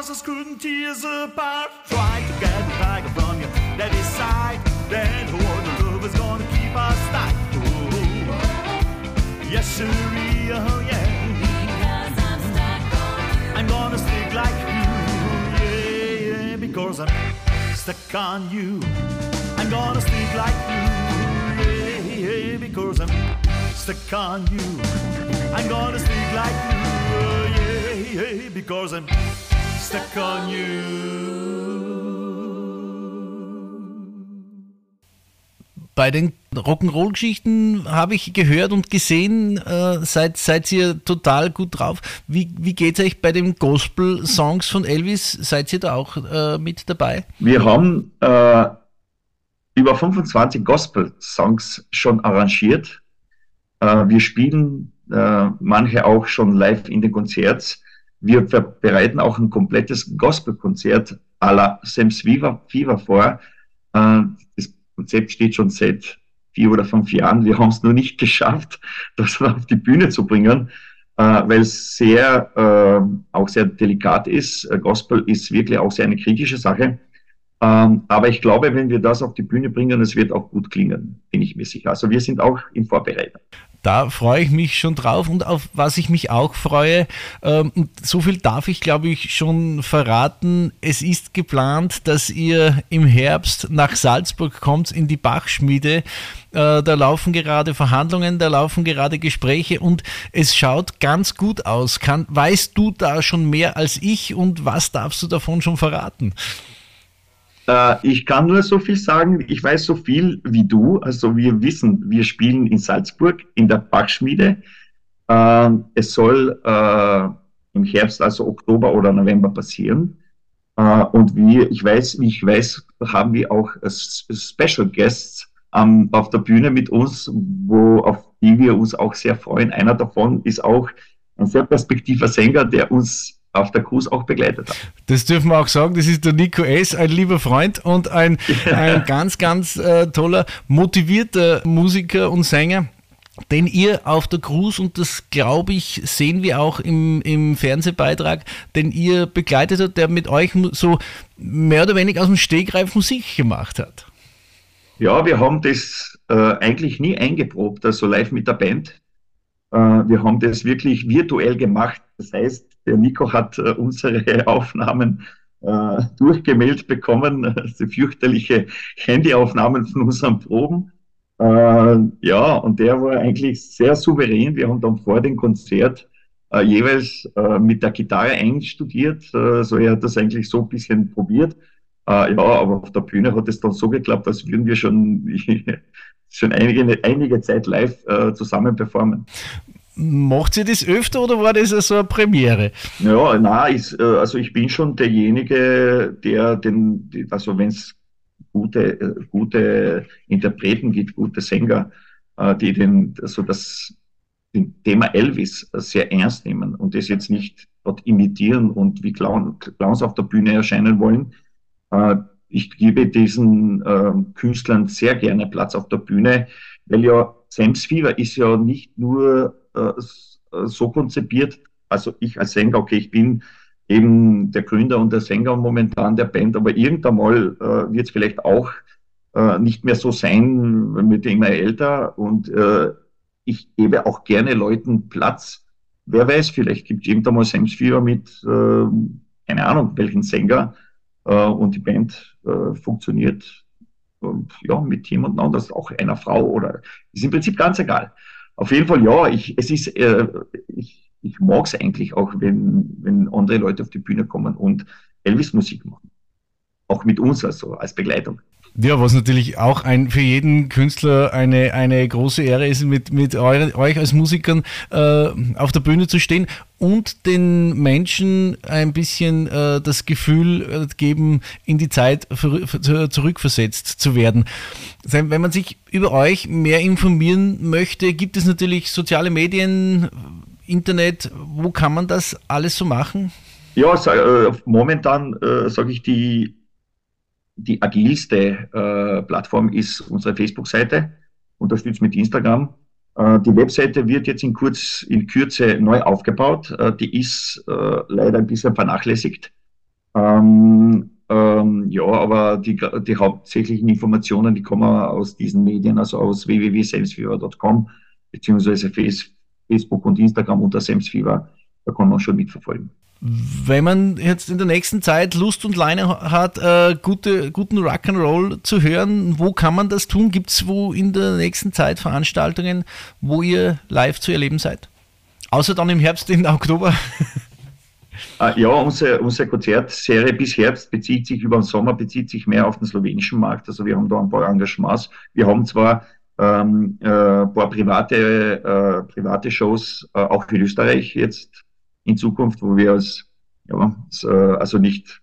Horses 0.01 0.23
couldn't 0.23 0.57
tear 0.57 0.89
us 0.89 1.03
apart. 1.03 1.69
Try 1.87 2.23
to 2.25 2.33
get 2.39 2.57
the 2.65 2.73
tiger 2.81 3.09
from 3.09 3.39
your 3.39 3.49
daddy's 3.77 4.09
side. 4.17 4.59
Then 4.89 5.27
who 5.27 5.37
the 5.37 5.91
love 5.91 6.03
is 6.03 6.15
gonna 6.15 6.43
keep 6.55 6.75
us 6.75 7.01
tight. 7.13 7.35
Ooh. 7.53 7.61
Yes, 9.47 9.67
sir, 9.67 9.85
oh 9.85 10.81
yeah. 10.89 11.07
I'm 13.55 13.67
gonna 13.67 13.99
stick 13.99 14.33
like 14.33 14.57
you, 14.71 14.81
yeah, 15.61 16.47
yeah, 16.47 16.55
because 16.55 16.99
I'm 16.99 17.09
stuck 17.75 18.15
on 18.15 18.49
you. 18.49 18.81
I'm 19.57 19.69
gonna 19.69 20.01
stick 20.01 20.33
like 20.33 20.59
you, 20.71 20.81
yeah, 21.61 22.35
yeah, 22.47 22.57
because 22.57 22.99
I'm 23.01 23.11
stuck 23.75 24.13
on 24.13 24.47
you. 24.47 24.65
I'm 25.53 25.67
gonna 25.69 25.99
stick 25.99 26.33
like 26.33 26.57
you, 26.71 26.79
yeah, 28.17 28.31
yeah, 28.31 28.49
because 28.49 28.93
I'm 28.93 29.05
stuck 29.91 30.23
on 30.23 30.49
you. 30.49 31.01
Bei 35.93 36.09
den 36.09 36.31
Rock'n'Roll-Geschichten 36.55 37.83
habe 37.85 38.15
ich 38.15 38.33
gehört 38.33 38.71
und 38.71 38.89
gesehen, 38.89 39.57
äh, 39.57 40.03
seid, 40.05 40.37
seid 40.37 40.71
ihr 40.71 41.03
total 41.03 41.51
gut 41.51 41.79
drauf. 41.79 42.01
Wie, 42.27 42.49
wie 42.57 42.73
geht 42.73 42.97
es 42.97 43.05
euch 43.05 43.21
bei 43.21 43.33
den 43.33 43.55
Gospel-Songs 43.55 44.69
von 44.69 44.85
Elvis? 44.85 45.33
Seid 45.33 45.71
ihr 45.73 45.79
da 45.79 45.95
auch 45.95 46.17
äh, 46.17 46.57
mit 46.57 46.89
dabei? 46.89 47.25
Wir 47.39 47.63
haben 47.63 48.11
äh, 48.21 48.67
über 49.75 49.95
25 49.95 50.63
Gospel-Songs 50.63 51.85
schon 51.91 52.21
arrangiert. 52.21 53.01
Äh, 53.81 54.07
wir 54.07 54.21
spielen 54.21 54.93
äh, 55.11 55.49
manche 55.59 56.05
auch 56.05 56.25
schon 56.25 56.55
live 56.55 56.87
in 56.87 57.01
den 57.01 57.11
Konzerts. 57.11 57.81
Wir 58.21 58.41
bereiten 58.41 59.19
auch 59.19 59.39
ein 59.39 59.49
komplettes 59.49 60.15
Gospel-Konzert 60.17 61.19
à 61.39 61.51
la 61.51 61.79
Sam's 61.83 62.21
Fever, 62.21 62.61
vor. 62.99 63.39
Äh, 63.93 64.21
das 64.55 64.73
Konzept 64.95 65.31
steht 65.31 65.55
schon 65.55 65.69
seit 65.69 66.19
vier 66.53 66.71
oder 66.71 66.85
fünf 66.85 67.11
Jahren. 67.11 67.45
Wir 67.45 67.57
haben 67.57 67.69
es 67.69 67.83
nur 67.83 67.93
nicht 67.93 68.17
geschafft, 68.19 68.79
das 69.17 69.41
auf 69.41 69.65
die 69.65 69.75
Bühne 69.75 70.09
zu 70.09 70.25
bringen, 70.25 70.69
äh, 71.17 71.23
weil 71.23 71.61
es 71.61 71.97
sehr, 71.97 72.51
äh, 72.55 73.17
auch 73.31 73.49
sehr 73.49 73.65
delikat 73.65 74.27
ist. 74.27 74.65
Äh, 74.65 74.79
Gospel 74.79 75.23
ist 75.25 75.51
wirklich 75.51 75.79
auch 75.79 75.91
sehr 75.91 76.05
eine 76.05 76.17
kritische 76.17 76.57
Sache. 76.57 76.99
Ähm, 77.63 78.03
aber 78.07 78.29
ich 78.29 78.41
glaube, 78.41 78.73
wenn 78.73 78.89
wir 78.89 78.99
das 78.99 79.21
auf 79.21 79.33
die 79.35 79.43
Bühne 79.43 79.69
bringen, 79.69 80.01
es 80.01 80.15
wird 80.15 80.31
auch 80.31 80.49
gut 80.49 80.71
klingen, 80.71 81.21
bin 81.31 81.41
ich 81.41 81.55
mir 81.55 81.65
sicher. 81.65 81.91
Also 81.91 82.09
wir 82.09 82.19
sind 82.19 82.39
auch 82.39 82.59
in 82.73 82.85
Vorbereitung. 82.85 83.41
Da 83.81 84.11
freue 84.11 84.43
ich 84.43 84.51
mich 84.51 84.77
schon 84.77 84.93
drauf 84.93 85.27
und 85.27 85.45
auf 85.45 85.69
was 85.73 85.97
ich 85.97 86.07
mich 86.07 86.29
auch 86.29 86.53
freue, 86.53 87.07
ähm, 87.41 87.71
so 88.01 88.21
viel 88.21 88.37
darf 88.37 88.67
ich 88.67 88.79
glaube 88.79 89.09
ich 89.09 89.33
schon 89.35 89.81
verraten, 89.81 90.71
es 90.81 91.01
ist 91.01 91.33
geplant, 91.33 92.07
dass 92.07 92.29
ihr 92.29 92.83
im 92.89 93.07
Herbst 93.07 93.67
nach 93.71 93.95
Salzburg 93.95 94.61
kommt 94.61 94.91
in 94.91 95.07
die 95.07 95.17
Bachschmiede. 95.17 96.03
Äh, 96.51 96.83
da 96.83 96.93
laufen 96.93 97.33
gerade 97.33 97.73
Verhandlungen, 97.73 98.37
da 98.37 98.49
laufen 98.49 98.83
gerade 98.83 99.17
Gespräche 99.17 99.79
und 99.79 100.03
es 100.31 100.55
schaut 100.55 100.99
ganz 100.99 101.35
gut 101.35 101.65
aus. 101.65 101.99
Kann, 101.99 102.27
weißt 102.29 102.77
du 102.77 102.91
da 102.91 103.21
schon 103.21 103.49
mehr 103.49 103.77
als 103.77 103.97
ich 104.01 104.35
und 104.35 104.63
was 104.63 104.91
darfst 104.91 105.23
du 105.23 105.27
davon 105.27 105.61
schon 105.61 105.77
verraten? 105.77 106.33
Äh, 107.71 107.95
ich 108.03 108.25
kann 108.25 108.47
nur 108.47 108.61
so 108.63 108.79
viel 108.79 108.97
sagen, 108.97 109.45
ich 109.47 109.63
weiß 109.63 109.85
so 109.85 109.95
viel 109.95 110.41
wie 110.43 110.67
du. 110.67 110.97
Also 110.99 111.37
wir 111.37 111.61
wissen, 111.61 112.03
wir 112.09 112.23
spielen 112.23 112.67
in 112.67 112.77
Salzburg 112.77 113.43
in 113.55 113.67
der 113.67 113.77
Bachschmiede. 113.77 114.57
Äh, 115.27 115.69
es 115.95 116.13
soll 116.13 116.59
äh, 116.65 117.29
im 117.73 117.83
Herbst, 117.85 118.21
also 118.21 118.47
Oktober 118.47 118.93
oder 118.93 119.13
November 119.13 119.49
passieren. 119.49 120.17
Äh, 120.75 121.03
und 121.13 121.35
wir, 121.35 121.71
ich 121.71 121.81
weiß, 121.81 122.19
wie 122.19 122.27
ich 122.27 122.45
weiß, 122.45 122.85
haben 123.05 123.33
wir 123.33 123.49
auch 123.51 123.69
Special 123.87 124.87
Guests 124.87 125.49
ähm, 125.73 126.09
auf 126.11 126.29
der 126.29 126.39
Bühne 126.39 126.71
mit 126.71 126.89
uns, 126.89 127.31
wo, 127.33 127.99
auf 127.99 128.29
die 128.41 128.59
wir 128.59 128.77
uns 128.77 128.93
auch 128.95 129.13
sehr 129.13 129.37
freuen. 129.37 129.71
Einer 129.71 129.93
davon 129.93 130.41
ist 130.43 130.61
auch 130.61 130.89
ein 131.37 131.45
sehr 131.45 131.63
perspektiver 131.63 132.27
Sänger, 132.27 132.65
der 132.65 132.91
uns 132.91 133.40
auf 133.53 133.71
der 133.71 133.83
Cruise 133.83 134.11
auch 134.11 134.23
begleitet 134.23 134.69
hat. 134.69 134.77
Das 135.07 135.25
dürfen 135.25 135.49
wir 135.49 135.59
auch 135.59 135.67
sagen, 135.67 135.93
das 135.93 136.07
ist 136.07 136.23
der 136.25 136.33
Nico 136.33 136.63
S., 136.63 136.95
ein 136.95 137.09
lieber 137.09 137.39
Freund 137.39 137.83
und 137.83 138.09
ein, 138.09 138.37
ein 138.65 139.03
ganz, 139.05 139.37
ganz 139.37 139.75
äh, 139.75 140.07
toller, 140.07 140.45
motivierter 140.67 141.61
Musiker 141.65 142.31
und 142.31 142.43
Sänger 142.43 142.87
den 143.49 143.65
ihr 143.65 144.01
auf 144.03 144.27
der 144.27 144.39
Cruise, 144.39 144.81
und 144.81 144.97
das 144.97 145.29
glaube 145.29 145.73
ich, 145.73 146.01
sehen 146.03 146.43
wir 146.43 146.59
auch 146.59 146.79
im, 146.79 147.21
im 147.21 147.55
Fernsehbeitrag, 147.55 148.43
den 148.75 148.91
ihr 148.91 149.25
begleitet 149.25 149.79
habt, 149.79 149.97
der 149.97 150.07
mit 150.09 150.27
euch 150.27 150.51
so 150.71 150.99
mehr 151.37 151.83
oder 151.83 151.95
weniger 151.95 152.21
aus 152.21 152.27
dem 152.27 152.37
Stegreif 152.37 152.93
Musik 152.93 153.37
gemacht 153.37 153.79
hat. 153.79 154.05
Ja, 154.99 155.25
wir 155.25 155.39
haben 155.39 155.61
das 155.61 156.19
äh, 156.29 156.33
eigentlich 156.33 156.99
nie 156.99 157.17
eingeprobt, 157.17 157.85
also 157.85 158.05
live 158.05 158.31
mit 158.31 158.47
der 158.47 158.53
Band. 158.53 159.00
Äh, 159.71 159.77
wir 159.77 160.23
haben 160.23 160.39
das 160.39 160.65
wirklich 160.65 161.07
virtuell 161.07 161.55
gemacht. 161.55 162.01
Das 162.17 162.33
heißt, 162.33 162.67
der 162.85 162.97
Nico 162.97 163.31
hat 163.31 163.57
äh, 163.57 163.71
unsere 163.71 164.23
Aufnahmen 164.47 165.25
äh, 165.61 166.01
durchgemeldet 166.17 166.87
bekommen, 166.87 167.45
also 167.57 167.87
fürchterliche 167.87 168.67
Handyaufnahmen 168.97 169.85
von 169.85 170.03
unseren 170.03 170.39
Proben. 170.39 170.91
Ja, 171.43 172.57
und 172.57 172.79
der 172.79 173.01
war 173.01 173.17
eigentlich 173.17 173.67
sehr 173.75 173.95
souverän. 173.95 174.55
Wir 174.55 174.69
haben 174.69 174.79
dann 174.79 174.99
vor 174.99 175.21
dem 175.21 175.35
Konzert 175.35 176.07
jeweils 176.63 177.27
mit 177.59 177.81
der 177.81 177.89
Gitarre 177.89 178.33
einstudiert. 178.33 179.23
So 179.23 179.77
er 179.77 179.93
hat 179.93 180.03
das 180.03 180.17
eigentlich 180.17 180.47
so 180.47 180.61
ein 180.61 180.69
bisschen 180.69 181.09
probiert. 181.09 181.57
Ja, 182.07 182.27
aber 182.37 182.83
auf 182.83 182.91
der 182.91 183.01
Bühne 183.01 183.33
hat 183.33 183.47
es 183.49 183.59
dann 183.59 183.71
so 183.71 183.89
geklappt, 183.89 184.27
als 184.27 184.45
würden 184.45 184.67
wir 184.67 184.75
schon, 184.75 185.35
schon 186.31 186.51
einige, 186.53 186.97
einige 187.03 187.41
Zeit 187.41 187.67
live 187.67 187.95
äh, 188.07 188.33
zusammen 188.33 188.75
performen. 188.75 189.25
Macht 189.95 190.57
ihr 190.57 190.65
das 190.65 190.87
öfter 190.87 191.21
oder 191.21 191.39
war 191.39 191.53
das 191.53 191.69
so 191.69 191.95
eine 191.95 192.05
Premiere? 192.05 192.71
Ja, 192.99 193.37
na, 193.37 193.69
äh, 193.69 193.79
also 193.99 194.37
ich 194.37 194.53
bin 194.53 194.69
schon 194.69 194.95
derjenige, 194.95 196.17
der 196.23 196.55
den, 196.55 197.27
also 197.29 197.57
wenn 197.57 197.67
es 197.67 197.93
gute, 198.53 198.99
äh, 198.99 199.15
gute 199.29 200.05
Interpreten 200.27 200.91
gibt, 200.91 201.15
gute 201.15 201.41
Sänger, 201.41 201.91
äh, 202.37 202.55
die 202.55 202.73
den, 202.73 203.13
also 203.21 203.41
das 203.41 203.93
den 204.53 204.81
Thema 204.83 205.07
Elvis 205.13 205.69
sehr 205.73 206.11
ernst 206.11 206.45
nehmen 206.45 206.75
und 206.75 206.93
das 206.93 207.07
jetzt 207.07 207.29
nicht 207.29 207.67
dort 207.83 208.05
imitieren 208.05 208.69
und 208.69 209.01
wie 209.03 209.13
Clown, 209.13 209.59
Clowns 209.59 210.01
auf 210.01 210.13
der 210.13 210.23
Bühne 210.23 210.53
erscheinen 210.53 210.99
wollen. 210.99 211.33
Ich 212.51 212.77
gebe 212.77 213.07
diesen 213.07 213.81
äh, 213.83 214.11
Künstlern 214.35 214.87
sehr 214.87 215.15
gerne 215.15 215.47
Platz 215.47 215.75
auf 215.75 215.87
der 215.89 215.97
Bühne, 215.97 216.47
weil 216.85 217.03
ja 217.03 217.33
Sam's 217.49 217.85
Fever 217.85 218.17
ist 218.17 218.35
ja 218.35 218.57
nicht 218.57 218.97
nur 218.97 219.55
äh, 219.75 219.79
äh, 219.89 220.67
so 220.67 220.89
konzipiert, 220.91 221.59
also 221.89 222.13
ich 222.19 222.39
als 222.39 222.51
Sänger, 222.51 222.77
okay, 222.77 222.97
ich 222.97 223.11
bin 223.11 223.43
eben 223.87 224.51
der 224.51 224.63
Gründer 224.63 224.99
und 224.99 225.11
der 225.11 225.21
Sänger 225.21 225.55
momentan 225.57 226.15
der 226.15 226.25
Band, 226.25 226.55
aber 226.55 226.75
irgendwann 226.75 227.15
mal 227.15 227.57
äh, 227.59 227.93
wird 227.93 228.07
es 228.07 228.11
vielleicht 228.11 228.43
auch 228.45 228.71
äh, 229.35 229.59
nicht 229.59 229.83
mehr 229.83 229.95
so 229.95 230.11
sein, 230.11 231.09
wir 231.09 231.25
immer 231.25 231.49
älter 231.49 232.17
und 232.17 232.49
äh, 232.49 232.91
ich 233.43 233.75
gebe 233.75 234.05
auch 234.05 234.23
gerne 234.23 234.53
Leuten 234.53 235.09
Platz. 235.09 235.65
Wer 236.05 236.27
weiß, 236.27 236.49
vielleicht 236.51 236.87
gibt 236.87 237.01
es 237.03 237.07
irgendwann 237.07 237.35
mal 237.35 237.45
Sam 237.45 237.67
Sphere 237.67 238.01
mit, 238.01 238.29
äh, 238.43 238.85
keine 239.47 239.65
Ahnung, 239.65 239.91
welchen 239.95 240.23
Sänger 240.23 240.75
und 241.29 241.75
die 241.75 241.79
Band 241.79 242.37
äh, 242.45 242.75
funktioniert 242.75 243.63
ja, 244.63 244.81
mit 244.81 245.03
Team 245.03 245.23
und 245.25 245.39
anders 245.39 245.71
auch 245.71 245.91
einer 245.91 246.15
Frau 246.15 246.43
oder 246.43 246.81
ist 247.11 247.23
im 247.23 247.31
Prinzip 247.31 247.57
ganz 247.57 247.79
egal. 247.79 248.13
Auf 248.55 248.71
jeden 248.71 248.87
Fall, 248.87 249.03
ja, 249.03 249.27
ich, 249.27 249.57
es 249.57 249.71
ist, 249.71 249.87
äh, 249.97 250.27
ich, 250.67 251.11
ich 251.21 251.39
mag 251.39 251.65
es 251.65 251.75
eigentlich 251.75 252.13
auch, 252.13 252.33
wenn, 252.37 252.97
wenn 253.01 253.33
andere 253.33 253.57
Leute 253.57 253.83
auf 253.83 253.89
die 253.89 253.99
Bühne 253.99 254.25
kommen 254.25 254.55
und 254.55 254.85
Elvis-Musik 255.23 255.85
machen. 255.85 256.11
Auch 256.87 257.05
mit 257.05 257.19
uns, 257.19 257.43
also 257.45 257.73
als 257.73 257.95
Begleitung. 257.95 258.41
Ja, 258.75 259.01
was 259.01 259.13
natürlich 259.13 259.57
auch 259.57 259.83
ein, 259.83 260.09
für 260.09 260.21
jeden 260.21 260.69
Künstler 260.69 261.33
eine, 261.33 261.73
eine 261.73 262.07
große 262.07 262.41
Ehre 262.41 262.67
ist, 262.67 262.83
mit, 262.83 263.11
mit 263.11 263.35
eure, 263.35 263.75
euch 263.75 263.97
als 263.97 264.13
Musikern 264.13 264.63
äh, 264.91 265.27
auf 265.55 265.73
der 265.73 265.81
Bühne 265.81 266.07
zu 266.07 266.19
stehen 266.19 266.47
und 266.77 267.25
den 267.25 267.77
Menschen 267.77 268.57
ein 268.63 268.93
bisschen 268.93 269.47
äh, 269.47 269.81
das 269.81 270.05
Gefühl 270.05 270.61
äh, 270.61 270.87
geben, 270.95 271.41
in 271.65 271.79
die 271.79 271.89
Zeit 271.89 272.27
für, 272.33 272.65
für, 272.65 273.09
zurückversetzt 273.09 273.87
zu 273.99 274.15
werden. 274.15 274.45
Wenn 275.03 275.41
man 275.41 275.51
sich 275.51 275.77
über 275.91 276.13
euch 276.13 276.47
mehr 276.47 276.79
informieren 276.79 277.69
möchte, 277.69 278.13
gibt 278.13 278.37
es 278.37 278.45
natürlich 278.45 278.91
soziale 278.91 279.31
Medien, 279.31 280.09
Internet. 280.65 281.29
Wo 281.35 281.71
kann 281.71 281.93
man 281.93 282.07
das 282.07 282.37
alles 282.47 282.77
so 282.77 282.85
machen? 282.85 283.33
Ja, 283.75 283.93
äh, 283.95 284.51
momentan 284.63 285.33
äh, 285.41 285.69
sage 285.69 285.91
ich 285.91 286.03
die 286.03 286.55
die 287.63 287.81
agilste 287.81 288.69
äh, 288.73 289.21
Plattform 289.23 289.69
ist 289.69 290.01
unsere 290.01 290.35
Facebook-Seite, 290.35 291.11
unterstützt 291.57 292.01
mit 292.01 292.15
Instagram. 292.15 292.73
Äh, 293.15 293.39
die 293.41 293.55
Webseite 293.55 294.07
wird 294.07 294.27
jetzt 294.27 294.43
in, 294.43 294.53
kurz, 294.53 295.03
in 295.03 295.27
Kürze 295.27 295.77
neu 295.79 296.01
aufgebaut. 296.01 296.71
Äh, 296.71 296.95
die 296.95 297.19
ist 297.19 297.63
äh, 297.67 297.99
leider 298.07 298.39
ein 298.39 298.47
bisschen 298.47 298.75
vernachlässigt. 298.75 299.51
Ähm, 300.15 301.11
ähm, 301.29 301.85
ja, 301.89 302.03
aber 302.03 302.57
die, 302.57 302.79
die 303.07 303.15
hauptsächlichen 303.15 303.87
Informationen, 303.87 304.53
die 304.53 304.63
kommen 304.63 304.83
aus 304.83 305.35
diesen 305.35 305.63
Medien, 305.63 305.97
also 305.97 306.19
aus 306.19 306.45
www.samesfever.com, 306.47 307.89
beziehungsweise 308.31 308.89
Facebook 308.91 310.05
und 310.05 310.19
Instagram 310.19 310.61
unter 310.61 310.81
Samesfever. 310.81 311.49
Da 311.85 311.91
kann 311.93 312.09
man 312.09 312.19
schon 312.19 312.35
mitverfolgen. 312.35 312.91
Wenn 313.23 313.83
man 313.83 314.17
jetzt 314.17 314.49
in 314.49 314.57
der 314.57 314.65
nächsten 314.65 315.03
Zeit 315.03 315.35
Lust 315.35 315.63
und 315.63 315.75
Leine 315.75 316.07
hat, 316.07 316.57
äh, 316.57 316.95
gute, 316.99 317.51
guten 317.51 317.77
Rock'n'Roll 317.77 318.63
zu 318.63 318.81
hören, 318.81 319.37
wo 319.37 319.53
kann 319.53 319.75
man 319.75 319.89
das 319.89 320.07
tun? 320.07 320.31
Gibt 320.31 320.49
es 320.49 320.65
wo 320.65 320.91
in 320.91 321.13
der 321.13 321.37
nächsten 321.37 321.71
Zeit 321.71 321.99
Veranstaltungen, 321.99 322.83
wo 323.21 323.43
ihr 323.43 323.77
live 323.89 324.19
zu 324.19 324.31
erleben 324.31 324.57
seid? 324.57 324.89
Außer 325.51 325.75
dann 325.75 325.89
im 325.89 325.99
Herbst, 325.99 326.29
im 326.29 326.45
Oktober. 326.45 326.93
Ah, 328.37 328.53
ja, 328.55 328.67
unsere, 328.67 329.19
unsere 329.19 329.47
Konzertserie 329.47 330.33
bis 330.33 330.55
Herbst 330.55 330.91
bezieht 330.91 331.25
sich 331.25 331.41
über 331.41 331.57
den 331.57 331.63
Sommer, 331.63 331.93
bezieht 331.93 332.29
sich 332.29 332.45
mehr 332.45 332.67
auf 332.67 332.77
den 332.77 332.85
slowenischen 332.85 333.39
Markt. 333.39 333.67
Also 333.67 333.85
wir 333.85 333.95
haben 333.95 334.09
da 334.09 334.19
ein 334.19 334.29
paar 334.29 334.47
Engagements. 334.47 335.09
Wir 335.33 335.47
haben 335.47 335.65
zwar 335.65 336.05
ähm, 336.37 336.99
äh, 337.01 337.07
ein 337.07 337.53
paar 337.53 337.69
private, 337.69 338.61
äh, 338.63 339.11
private 339.11 339.49
Shows 339.49 340.07
äh, 340.13 340.19
auch 340.19 340.43
für 340.47 340.57
Österreich 340.57 341.15
jetzt 341.15 341.63
in 342.03 342.17
Zukunft, 342.17 342.61
wo 342.61 342.75
wir 342.75 342.91
als, 342.91 343.29
ja, 343.65 343.95
also 344.59 344.77
nicht 344.77 345.21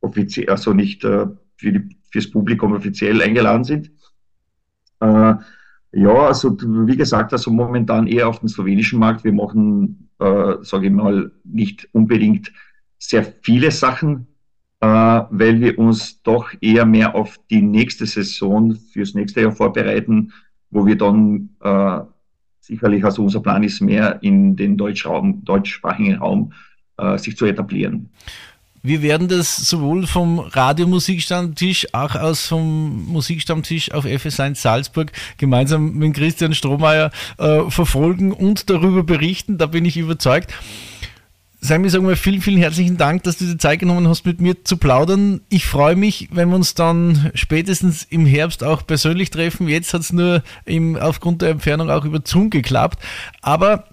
offiziell, 0.00 0.48
also 0.48 0.72
nicht 0.72 1.04
äh, 1.04 1.26
für 1.56 1.72
die, 1.72 1.96
fürs 2.10 2.30
Publikum 2.30 2.72
offiziell 2.72 3.22
eingeladen 3.22 3.64
sind. 3.64 3.90
Äh, 5.00 5.34
ja, 5.94 6.14
also 6.14 6.56
wie 6.60 6.96
gesagt, 6.96 7.32
also 7.32 7.50
momentan 7.50 8.06
eher 8.06 8.28
auf 8.28 8.40
dem 8.40 8.48
slowenischen 8.48 8.98
Markt. 8.98 9.24
Wir 9.24 9.32
machen, 9.32 10.08
äh, 10.18 10.54
sage 10.62 10.86
ich 10.86 10.92
mal, 10.92 11.32
nicht 11.44 11.88
unbedingt 11.92 12.52
sehr 12.98 13.24
viele 13.42 13.70
Sachen, 13.70 14.26
äh, 14.80 14.86
weil 14.86 15.60
wir 15.60 15.78
uns 15.78 16.22
doch 16.22 16.50
eher 16.60 16.86
mehr 16.86 17.14
auf 17.14 17.38
die 17.50 17.62
nächste 17.62 18.06
Saison 18.06 18.74
fürs 18.74 19.14
nächste 19.14 19.42
Jahr 19.42 19.52
vorbereiten, 19.52 20.32
wo 20.70 20.86
wir 20.86 20.96
dann 20.96 21.50
äh, 21.60 22.00
sicherlich, 22.62 23.04
also 23.04 23.22
unser 23.22 23.40
Plan 23.40 23.62
ist 23.62 23.80
mehr 23.80 24.22
in 24.22 24.56
den 24.56 24.76
Deutschraum, 24.76 25.44
deutschsprachigen 25.44 26.16
Raum 26.16 26.52
äh, 26.96 27.18
sich 27.18 27.36
zu 27.36 27.44
etablieren. 27.44 28.08
Wir 28.84 29.00
werden 29.00 29.28
das 29.28 29.56
sowohl 29.56 30.08
vom 30.08 30.40
Radiomusikstammtisch, 30.40 31.86
auch 31.92 32.16
aus 32.16 32.48
vom 32.48 33.06
Musikstammtisch 33.06 33.92
auf 33.92 34.04
FS1 34.04 34.56
Salzburg 34.56 35.12
gemeinsam 35.38 35.94
mit 35.94 36.14
Christian 36.14 36.52
Strohmeier 36.52 37.12
äh, 37.38 37.70
verfolgen 37.70 38.32
und 38.32 38.70
darüber 38.70 39.04
berichten. 39.04 39.56
Da 39.56 39.66
bin 39.66 39.84
ich 39.84 39.96
überzeugt. 39.96 40.52
Wir 41.64 41.90
sagen 41.90 42.08
wir 42.08 42.16
vielen, 42.16 42.42
vielen 42.42 42.58
herzlichen 42.58 42.96
Dank, 42.96 43.22
dass 43.22 43.38
du 43.38 43.44
dir 43.44 43.56
Zeit 43.56 43.78
genommen 43.78 44.08
hast, 44.08 44.26
mit 44.26 44.40
mir 44.40 44.64
zu 44.64 44.76
plaudern. 44.76 45.42
Ich 45.48 45.64
freue 45.64 45.94
mich, 45.94 46.28
wenn 46.32 46.48
wir 46.48 46.56
uns 46.56 46.74
dann 46.74 47.30
spätestens 47.34 48.02
im 48.02 48.26
Herbst 48.26 48.64
auch 48.64 48.84
persönlich 48.84 49.30
treffen. 49.30 49.68
Jetzt 49.68 49.94
hat 49.94 50.00
es 50.00 50.12
nur 50.12 50.42
im, 50.64 50.96
aufgrund 50.96 51.40
der 51.40 51.50
Entfernung 51.50 51.88
auch 51.88 52.04
über 52.04 52.20
Zoom 52.24 52.50
geklappt. 52.50 52.98
Aber 53.42 53.84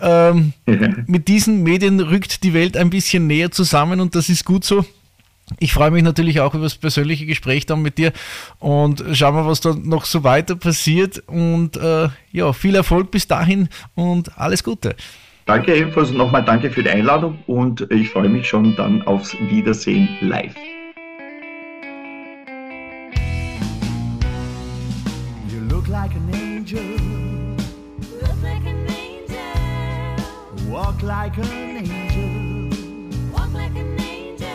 ähm, 0.00 0.52
mit 1.08 1.26
diesen 1.26 1.64
Medien 1.64 1.98
rückt 1.98 2.44
die 2.44 2.54
Welt 2.54 2.76
ein 2.76 2.88
bisschen 2.88 3.26
näher 3.26 3.50
zusammen 3.50 3.98
und 3.98 4.14
das 4.14 4.28
ist 4.28 4.44
gut 4.44 4.64
so. 4.64 4.86
Ich 5.58 5.72
freue 5.72 5.90
mich 5.90 6.04
natürlich 6.04 6.38
auch 6.38 6.54
über 6.54 6.64
das 6.64 6.76
persönliche 6.76 7.26
Gespräch 7.26 7.66
dann 7.66 7.82
mit 7.82 7.98
dir 7.98 8.12
und 8.60 9.02
schauen 9.12 9.34
wir, 9.34 9.44
was 9.44 9.60
da 9.60 9.74
noch 9.74 10.04
so 10.04 10.22
weiter 10.22 10.54
passiert. 10.54 11.24
Und 11.26 11.76
äh, 11.78 12.10
ja, 12.30 12.52
viel 12.52 12.76
Erfolg 12.76 13.10
bis 13.10 13.26
dahin 13.26 13.68
und 13.96 14.38
alles 14.38 14.62
Gute. 14.62 14.94
Danke 15.48 15.74
ebenfalls 15.74 16.12
nochmal 16.12 16.44
danke 16.44 16.70
für 16.70 16.82
die 16.82 16.90
Einladung 16.90 17.38
und 17.46 17.90
ich 17.90 18.10
freue 18.10 18.28
mich 18.28 18.46
schon 18.46 18.76
dann 18.76 19.00
aufs 19.06 19.34
Wiedersehen 19.48 20.06
live. 20.20 20.54
You 25.48 25.60
look 25.70 25.88
like 25.88 26.10
an 26.14 26.28
angel. 26.34 26.82
Look 28.20 28.42
like 28.42 28.66
an 28.66 28.76
angel. 28.92 29.38
Walk 30.70 31.00
like 31.00 31.38
an 31.38 31.78
angel. 31.78 32.70
Walk 33.32 33.54
like 33.54 33.74
an 33.74 33.96
angel. 33.98 34.48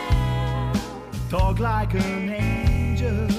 Talk 1.28 1.58
like 1.58 1.92
an 1.94 2.28
angel. 2.28 3.33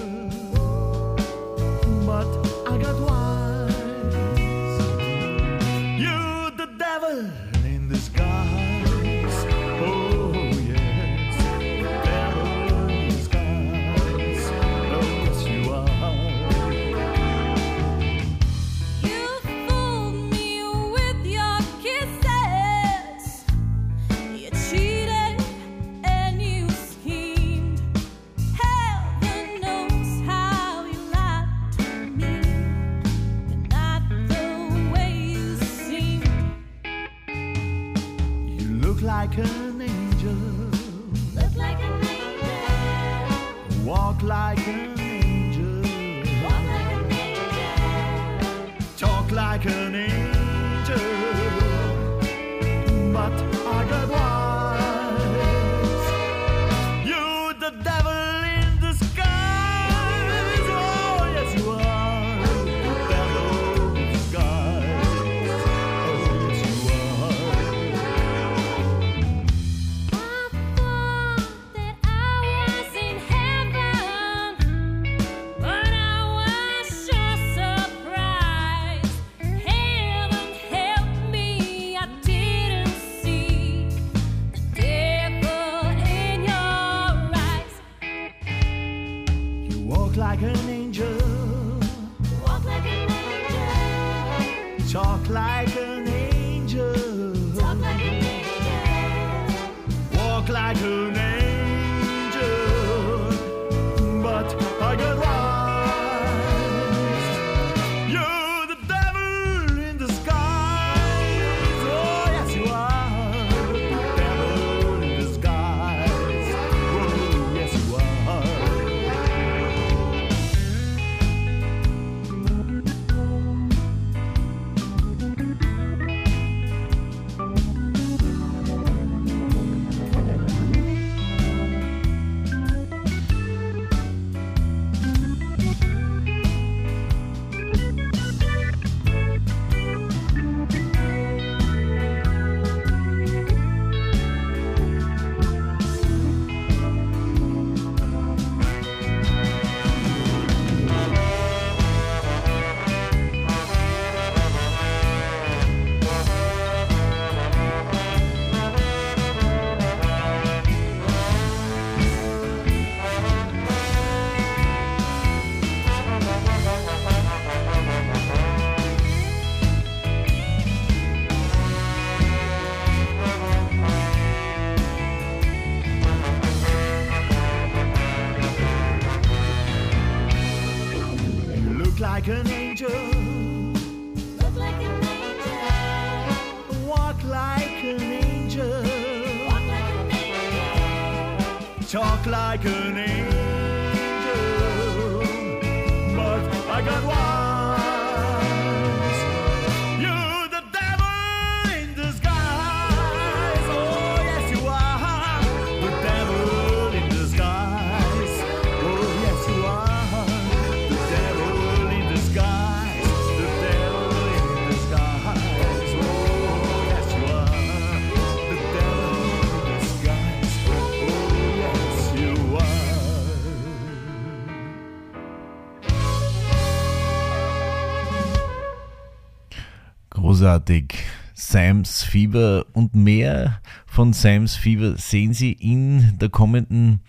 Großartig. 230.36 230.96
Sam's 231.34 232.04
Fieber 232.04 232.66
und 232.74 232.94
mehr 232.94 233.62
von 233.86 234.12
Sam's 234.12 234.58
Fieber 234.58 234.98
sehen 234.98 235.34
Sie 235.34 235.54
in 235.54 236.18
der 236.20 236.28
kommenden 236.28 237.00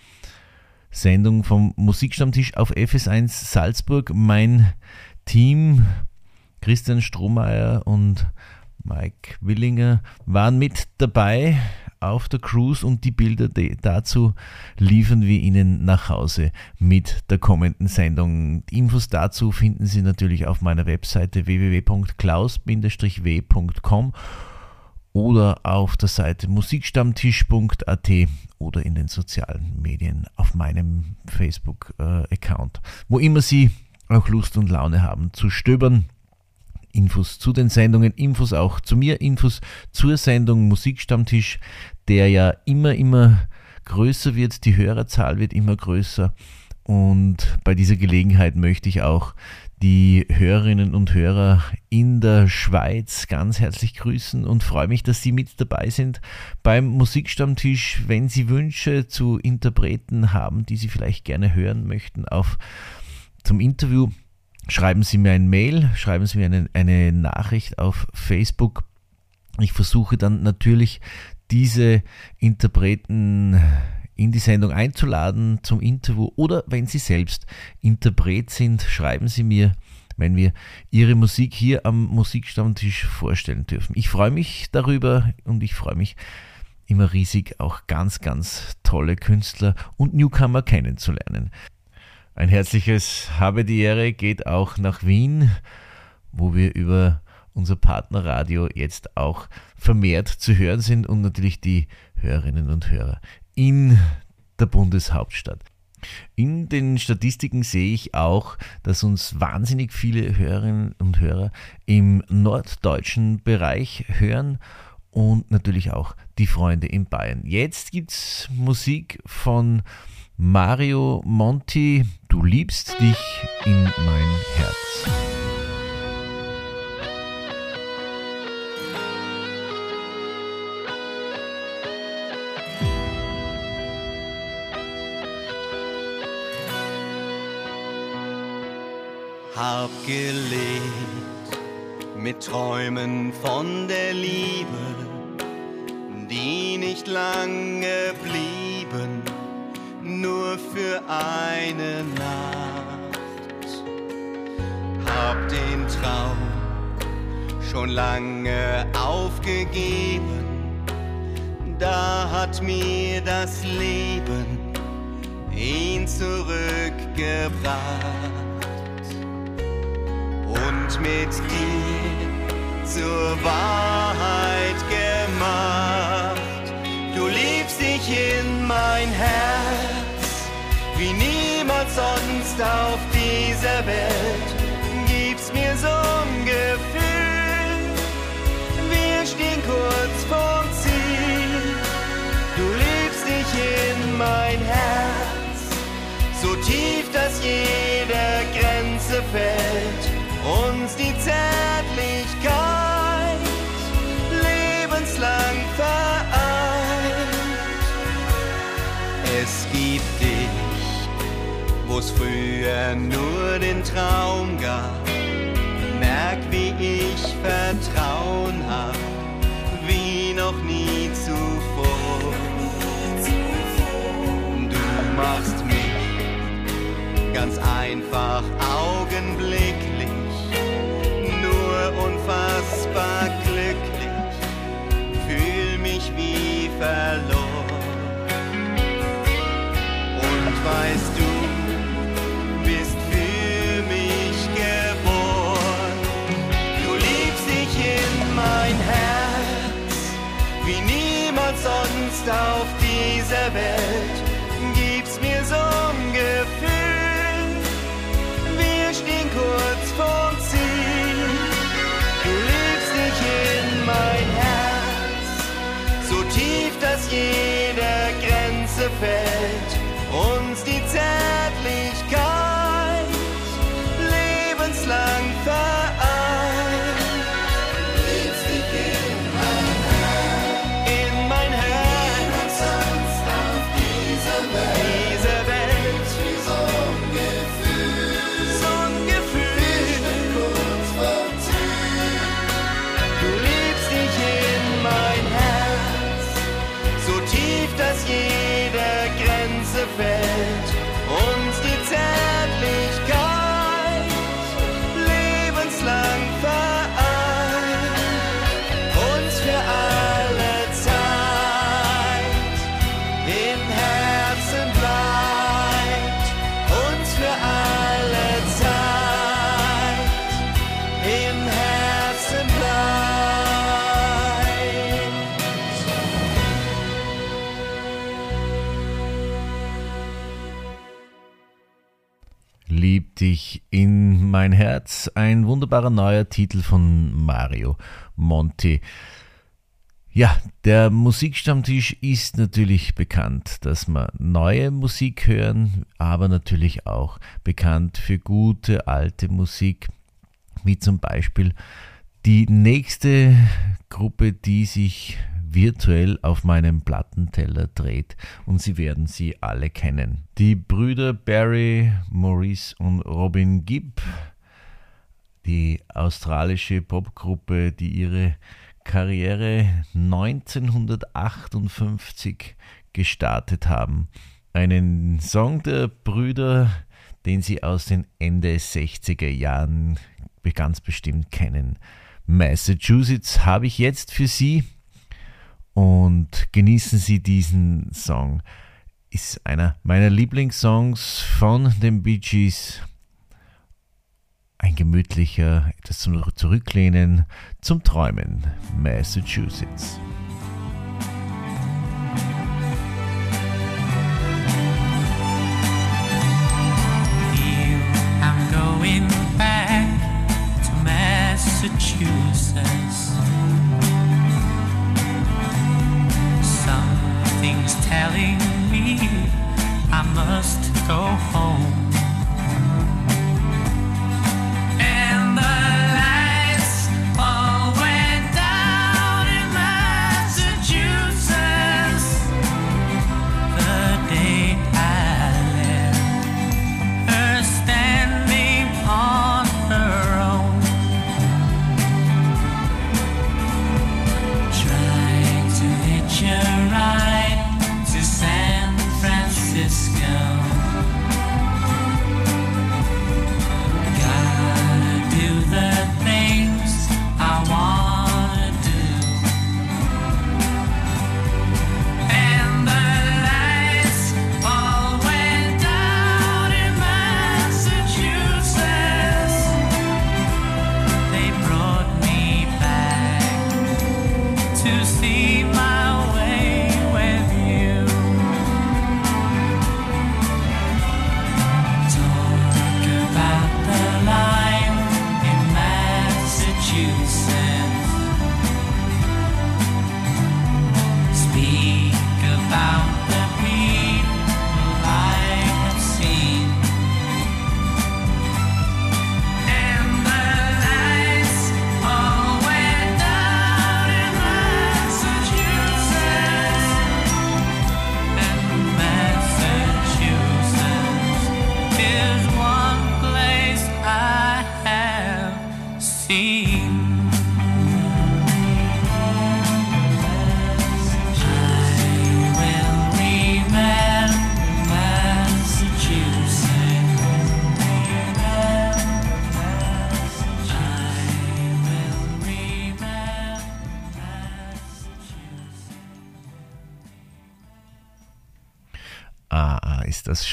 Sendung 0.92 1.42
vom 1.42 1.74
Musikstammtisch 1.74 2.56
auf 2.56 2.70
FS1 2.70 3.30
Salzburg. 3.30 4.12
Mein 4.14 4.72
Team, 5.24 5.84
Christian 6.60 7.02
Strohmeier 7.02 7.84
und 7.84 8.28
Mike 8.84 9.34
Willinger, 9.40 10.04
waren 10.26 10.60
mit 10.60 10.86
dabei 10.98 11.58
auf 12.00 12.28
der 12.28 12.40
Cruise 12.40 12.84
und 12.86 13.04
die 13.04 13.10
Bilder 13.10 13.48
dazu 13.48 14.34
liefern 14.78 15.22
wir 15.22 15.40
Ihnen 15.40 15.84
nach 15.84 16.08
Hause 16.08 16.52
mit 16.78 17.24
der 17.30 17.38
kommenden 17.38 17.88
Sendung. 17.88 18.62
Infos 18.70 19.08
dazu 19.08 19.50
finden 19.52 19.86
Sie 19.86 20.02
natürlich 20.02 20.46
auf 20.46 20.62
meiner 20.62 20.86
Webseite 20.86 21.46
www.klaus-w.com 21.46 24.12
oder 25.12 25.60
auf 25.62 25.96
der 25.96 26.08
Seite 26.08 26.48
musikstammtisch.at 26.48 28.10
oder 28.58 28.84
in 28.84 28.94
den 28.94 29.08
sozialen 29.08 29.80
Medien 29.80 30.26
auf 30.36 30.54
meinem 30.54 31.16
Facebook-Account. 31.26 32.80
Wo 33.08 33.18
immer 33.18 33.40
Sie 33.40 33.70
auch 34.08 34.28
Lust 34.28 34.56
und 34.56 34.68
Laune 34.68 35.02
haben 35.02 35.32
zu 35.32 35.50
stöbern. 35.50 36.06
Infos 36.96 37.38
zu 37.38 37.52
den 37.52 37.68
Sendungen, 37.68 38.12
Infos 38.12 38.52
auch 38.52 38.80
zu 38.80 38.96
mir, 38.96 39.20
Infos 39.20 39.60
zur 39.92 40.16
Sendung 40.16 40.68
Musikstammtisch, 40.68 41.58
der 42.08 42.28
ja 42.30 42.50
immer, 42.64 42.94
immer 42.94 43.48
größer 43.84 44.34
wird, 44.34 44.64
die 44.64 44.76
Hörerzahl 44.76 45.38
wird 45.38 45.52
immer 45.52 45.76
größer 45.76 46.34
und 46.86 47.58
bei 47.64 47.74
dieser 47.74 47.96
Gelegenheit 47.96 48.54
möchte 48.54 48.88
ich 48.88 49.02
auch 49.02 49.34
die 49.82 50.24
Hörerinnen 50.30 50.94
und 50.94 51.12
Hörer 51.12 51.64
in 51.88 52.20
der 52.20 52.48
Schweiz 52.48 53.26
ganz 53.26 53.58
herzlich 53.58 53.94
grüßen 53.94 54.44
und 54.44 54.62
freue 54.62 54.86
mich, 54.86 55.02
dass 55.02 55.20
Sie 55.20 55.32
mit 55.32 55.60
dabei 55.60 55.90
sind 55.90 56.20
beim 56.62 56.86
Musikstammtisch. 56.86 58.04
Wenn 58.06 58.28
Sie 58.28 58.48
Wünsche 58.48 59.08
zu 59.08 59.36
Interpreten 59.38 60.32
haben, 60.32 60.64
die 60.64 60.76
Sie 60.76 60.86
vielleicht 60.86 61.24
gerne 61.24 61.56
hören 61.56 61.88
möchten, 61.88 62.24
auf 62.24 62.56
zum 63.42 63.58
Interview, 63.58 64.08
schreiben 64.68 65.02
Sie 65.02 65.18
mir 65.18 65.32
ein 65.32 65.48
Mail, 65.48 65.90
schreiben 65.94 66.26
Sie 66.26 66.38
mir 66.38 66.46
eine, 66.46 66.68
eine 66.72 67.12
Nachricht 67.12 67.78
auf 67.78 68.06
Facebook. 68.12 68.84
Ich 69.60 69.72
versuche 69.72 70.18
dann 70.18 70.42
natürlich 70.42 71.00
diese 71.50 72.02
Interpreten 72.38 73.60
in 74.16 74.32
die 74.32 74.38
Sendung 74.38 74.72
einzuladen 74.72 75.60
zum 75.62 75.80
Interview 75.80 76.30
oder 76.36 76.64
wenn 76.66 76.86
Sie 76.86 76.98
selbst 76.98 77.46
Interpret 77.80 78.50
sind, 78.50 78.82
schreiben 78.82 79.28
Sie 79.28 79.42
mir, 79.42 79.72
wenn 80.16 80.36
wir 80.36 80.52
Ihre 80.90 81.14
Musik 81.14 81.54
hier 81.54 81.84
am 81.84 82.04
Musikstammtisch 82.06 83.04
vorstellen 83.04 83.66
dürfen. 83.66 83.92
Ich 83.96 84.08
freue 84.08 84.30
mich 84.30 84.68
darüber 84.72 85.34
und 85.44 85.62
ich 85.62 85.74
freue 85.74 85.96
mich 85.96 86.16
immer 86.86 87.12
riesig, 87.12 87.60
auch 87.60 87.86
ganz, 87.86 88.20
ganz 88.20 88.76
tolle 88.82 89.16
Künstler 89.16 89.74
und 89.96 90.14
Newcomer 90.14 90.62
kennenzulernen. 90.62 91.50
Ein 92.36 92.50
herzliches 92.50 93.30
Habe 93.40 93.64
die 93.64 93.80
Ehre 93.80 94.12
geht 94.12 94.46
auch 94.46 94.76
nach 94.76 95.02
Wien, 95.02 95.50
wo 96.32 96.54
wir 96.54 96.74
über 96.74 97.22
unser 97.54 97.76
Partnerradio 97.76 98.68
jetzt 98.74 99.16
auch 99.16 99.48
vermehrt 99.74 100.28
zu 100.28 100.54
hören 100.54 100.82
sind 100.82 101.06
und 101.06 101.22
natürlich 101.22 101.62
die 101.62 101.88
Hörerinnen 102.16 102.68
und 102.68 102.90
Hörer 102.90 103.22
in 103.54 103.98
der 104.58 104.66
Bundeshauptstadt. 104.66 105.64
In 106.34 106.68
den 106.68 106.98
Statistiken 106.98 107.62
sehe 107.62 107.94
ich 107.94 108.14
auch, 108.14 108.58
dass 108.82 109.02
uns 109.02 109.40
wahnsinnig 109.40 109.94
viele 109.94 110.36
Hörerinnen 110.36 110.94
und 110.98 111.18
Hörer 111.18 111.52
im 111.86 112.22
norddeutschen 112.28 113.42
Bereich 113.44 114.04
hören 114.08 114.58
und 115.10 115.50
natürlich 115.50 115.90
auch 115.94 116.14
die 116.36 116.46
Freunde 116.46 116.86
in 116.86 117.06
Bayern. 117.06 117.46
Jetzt 117.46 117.92
gibt's 117.92 118.50
Musik 118.52 119.22
von 119.24 119.80
Mario 120.38 121.22
Monti, 121.24 122.04
Du 122.28 122.42
liebst 122.42 123.00
dich 123.00 123.16
in 123.64 123.84
mein 123.84 124.30
Herz. 124.56 125.06
Hab 139.56 139.88
gelebt 140.06 140.52
mit 142.18 142.44
Träumen 142.44 143.32
von 143.32 143.88
der 143.88 144.12
Liebe, 144.12 144.66
die 146.28 146.76
nicht 146.76 147.06
lange 147.06 148.12
blieben, 148.22 149.22
nur 150.20 150.58
für 150.58 151.00
eine 151.08 152.04
Nacht. 152.14 153.70
Hab 155.04 155.48
den 155.48 155.86
Traum 155.88 156.38
schon 157.70 157.90
lange 157.90 158.86
aufgegeben, 158.98 160.44
da 161.78 162.28
hat 162.30 162.62
mir 162.62 163.20
das 163.20 163.64
Leben 163.64 164.58
ihn 165.54 166.06
zurückgebracht 166.06 167.76
und 170.46 171.00
mit 171.00 171.32
dir 171.50 172.16
zur 172.84 173.36
Wahrheit 173.42 174.78
gemacht. 174.88 176.40
Du 177.14 177.26
liebst 177.26 177.80
dich 177.80 178.08
in 178.10 178.66
mein 178.66 179.08
Herz, 179.08 179.75
wie 180.98 181.12
niemand 181.12 181.88
sonst 181.90 182.60
auf 182.62 182.98
dieser 183.12 183.84
Welt. 183.86 184.48
Gibst 185.06 185.52
mir 185.52 185.76
so 185.76 185.88
ein 185.88 186.44
Gefühl, 186.44 187.80
wir 188.88 189.26
stehen 189.26 189.62
kurz 189.66 190.24
vorm 190.28 190.66
Ziel. 190.82 191.76
Du 192.56 192.64
liebst 192.82 193.26
dich 193.26 193.50
in 193.90 194.16
mein 194.16 194.58
Herz, 194.64 195.58
so 196.42 196.54
tief, 196.56 197.10
dass 197.12 197.42
jede 197.44 198.46
Grenze 198.58 199.22
fällt, 199.32 200.02
uns 200.70 200.96
die 200.96 201.14
Zärtlichkeit 201.18 202.56
lebenslang 204.30 205.65
es 211.98 212.10
früher 212.10 212.94
nur 212.94 213.58
den 213.58 213.82
Traum 213.82 214.58
gab. 214.60 215.00
Merk, 215.98 216.38
wie 216.50 216.74
ich 216.78 217.22
Vertrauen 217.42 218.62
hab, 218.68 218.96
wie 219.86 220.34
noch 220.34 220.56
nie 220.62 221.10
zuvor. 221.24 222.34
Du 224.70 225.16
machst 225.16 225.64
mich 225.64 227.32
ganz 227.32 227.58
einfach 227.58 228.42
augenblicklich, 228.60 230.08
nur 231.42 232.04
unfassbar 232.04 233.28
glücklich, 233.44 234.36
fühl 235.26 235.78
mich 235.78 236.12
wie 236.16 236.68
verloren. 236.78 237.25
Auf 252.28 252.66
dieser 252.80 253.54
Welt. 253.54 254.05
Lieb 332.68 333.14
dich 333.16 333.62
in 333.70 334.28
mein 334.30 334.50
Herz. 334.50 335.08
Ein 335.14 335.46
wunderbarer 335.46 335.90
neuer 335.90 336.28
Titel 336.28 336.62
von 336.62 337.12
Mario 337.14 337.76
Monti. 338.16 338.80
Ja, 340.10 340.36
der 340.64 340.90
Musikstammtisch 340.90 341.92
ist 342.00 342.38
natürlich 342.38 342.96
bekannt, 342.96 343.58
dass 343.60 343.86
wir 343.86 344.10
neue 344.18 344.72
Musik 344.72 345.28
hören, 345.28 345.84
aber 345.98 346.26
natürlich 346.26 346.86
auch 346.86 347.18
bekannt 347.44 347.98
für 347.98 348.18
gute 348.18 348.88
alte 348.88 349.28
Musik, 349.28 349.88
wie 350.64 350.78
zum 350.78 350.98
Beispiel 350.98 351.54
die 352.24 352.46
nächste 352.46 353.36
Gruppe, 353.90 354.32
die 354.32 354.64
sich 354.64 355.18
virtuell 355.54 356.18
auf 356.22 356.44
meinem 356.44 356.82
Plattenteller 356.82 357.66
dreht 357.68 358.16
und 358.46 358.62
Sie 358.62 358.76
werden 358.76 359.06
sie 359.06 359.42
alle 359.42 359.70
kennen. 359.70 360.24
Die 360.38 360.54
Brüder 360.54 361.12
Barry, 361.12 361.92
Maurice 362.10 362.74
und 362.78 363.00
Robin 363.00 363.64
Gibb, 363.64 364.00
die 365.46 365.80
australische 365.88 366.82
Popgruppe, 366.82 367.72
die 367.72 367.90
ihre 367.90 368.36
Karriere 368.84 369.84
1958 369.94 372.54
gestartet 372.92 373.68
haben. 373.68 374.08
Einen 374.52 375.18
Song 375.20 375.62
der 375.62 375.88
Brüder, 375.88 376.70
den 377.26 377.42
Sie 377.42 377.62
aus 377.62 377.84
den 377.86 378.06
Ende 378.18 378.56
60er 378.56 379.28
Jahren 379.28 379.98
ganz 380.54 380.80
bestimmt 380.80 381.32
kennen. 381.32 381.76
Massachusetts 382.26 383.44
habe 383.44 383.66
ich 383.66 383.78
jetzt 383.78 384.12
für 384.12 384.28
Sie 384.28 384.62
und 385.76 386.48
genießen 386.52 386.98
Sie 386.98 387.22
diesen 387.22 387.92
Song. 387.92 388.42
Ist 389.10 389.46
einer 389.46 389.76
meiner 389.82 390.08
Lieblingssongs 390.08 391.20
von 391.20 391.74
den 391.82 392.02
Bee 392.02 392.16
Gees. 392.16 392.80
Ein 394.56 394.74
gemütlicher, 394.74 395.70
etwas 395.78 395.98
zum 395.98 396.24
Zurücklehnen, 396.34 397.26
zum 397.60 397.84
Träumen. 397.84 398.46
Massachusetts. 398.74 400.00
I'm 408.22 408.50
going 408.50 409.08
back 409.36 409.86
to 410.64 410.72
Massachusetts. 410.82 413.05
Telling 417.88 418.38
me 418.70 418.98
I 419.92 420.02
must 420.14 420.60
go 420.88 421.02
home. 421.32 421.85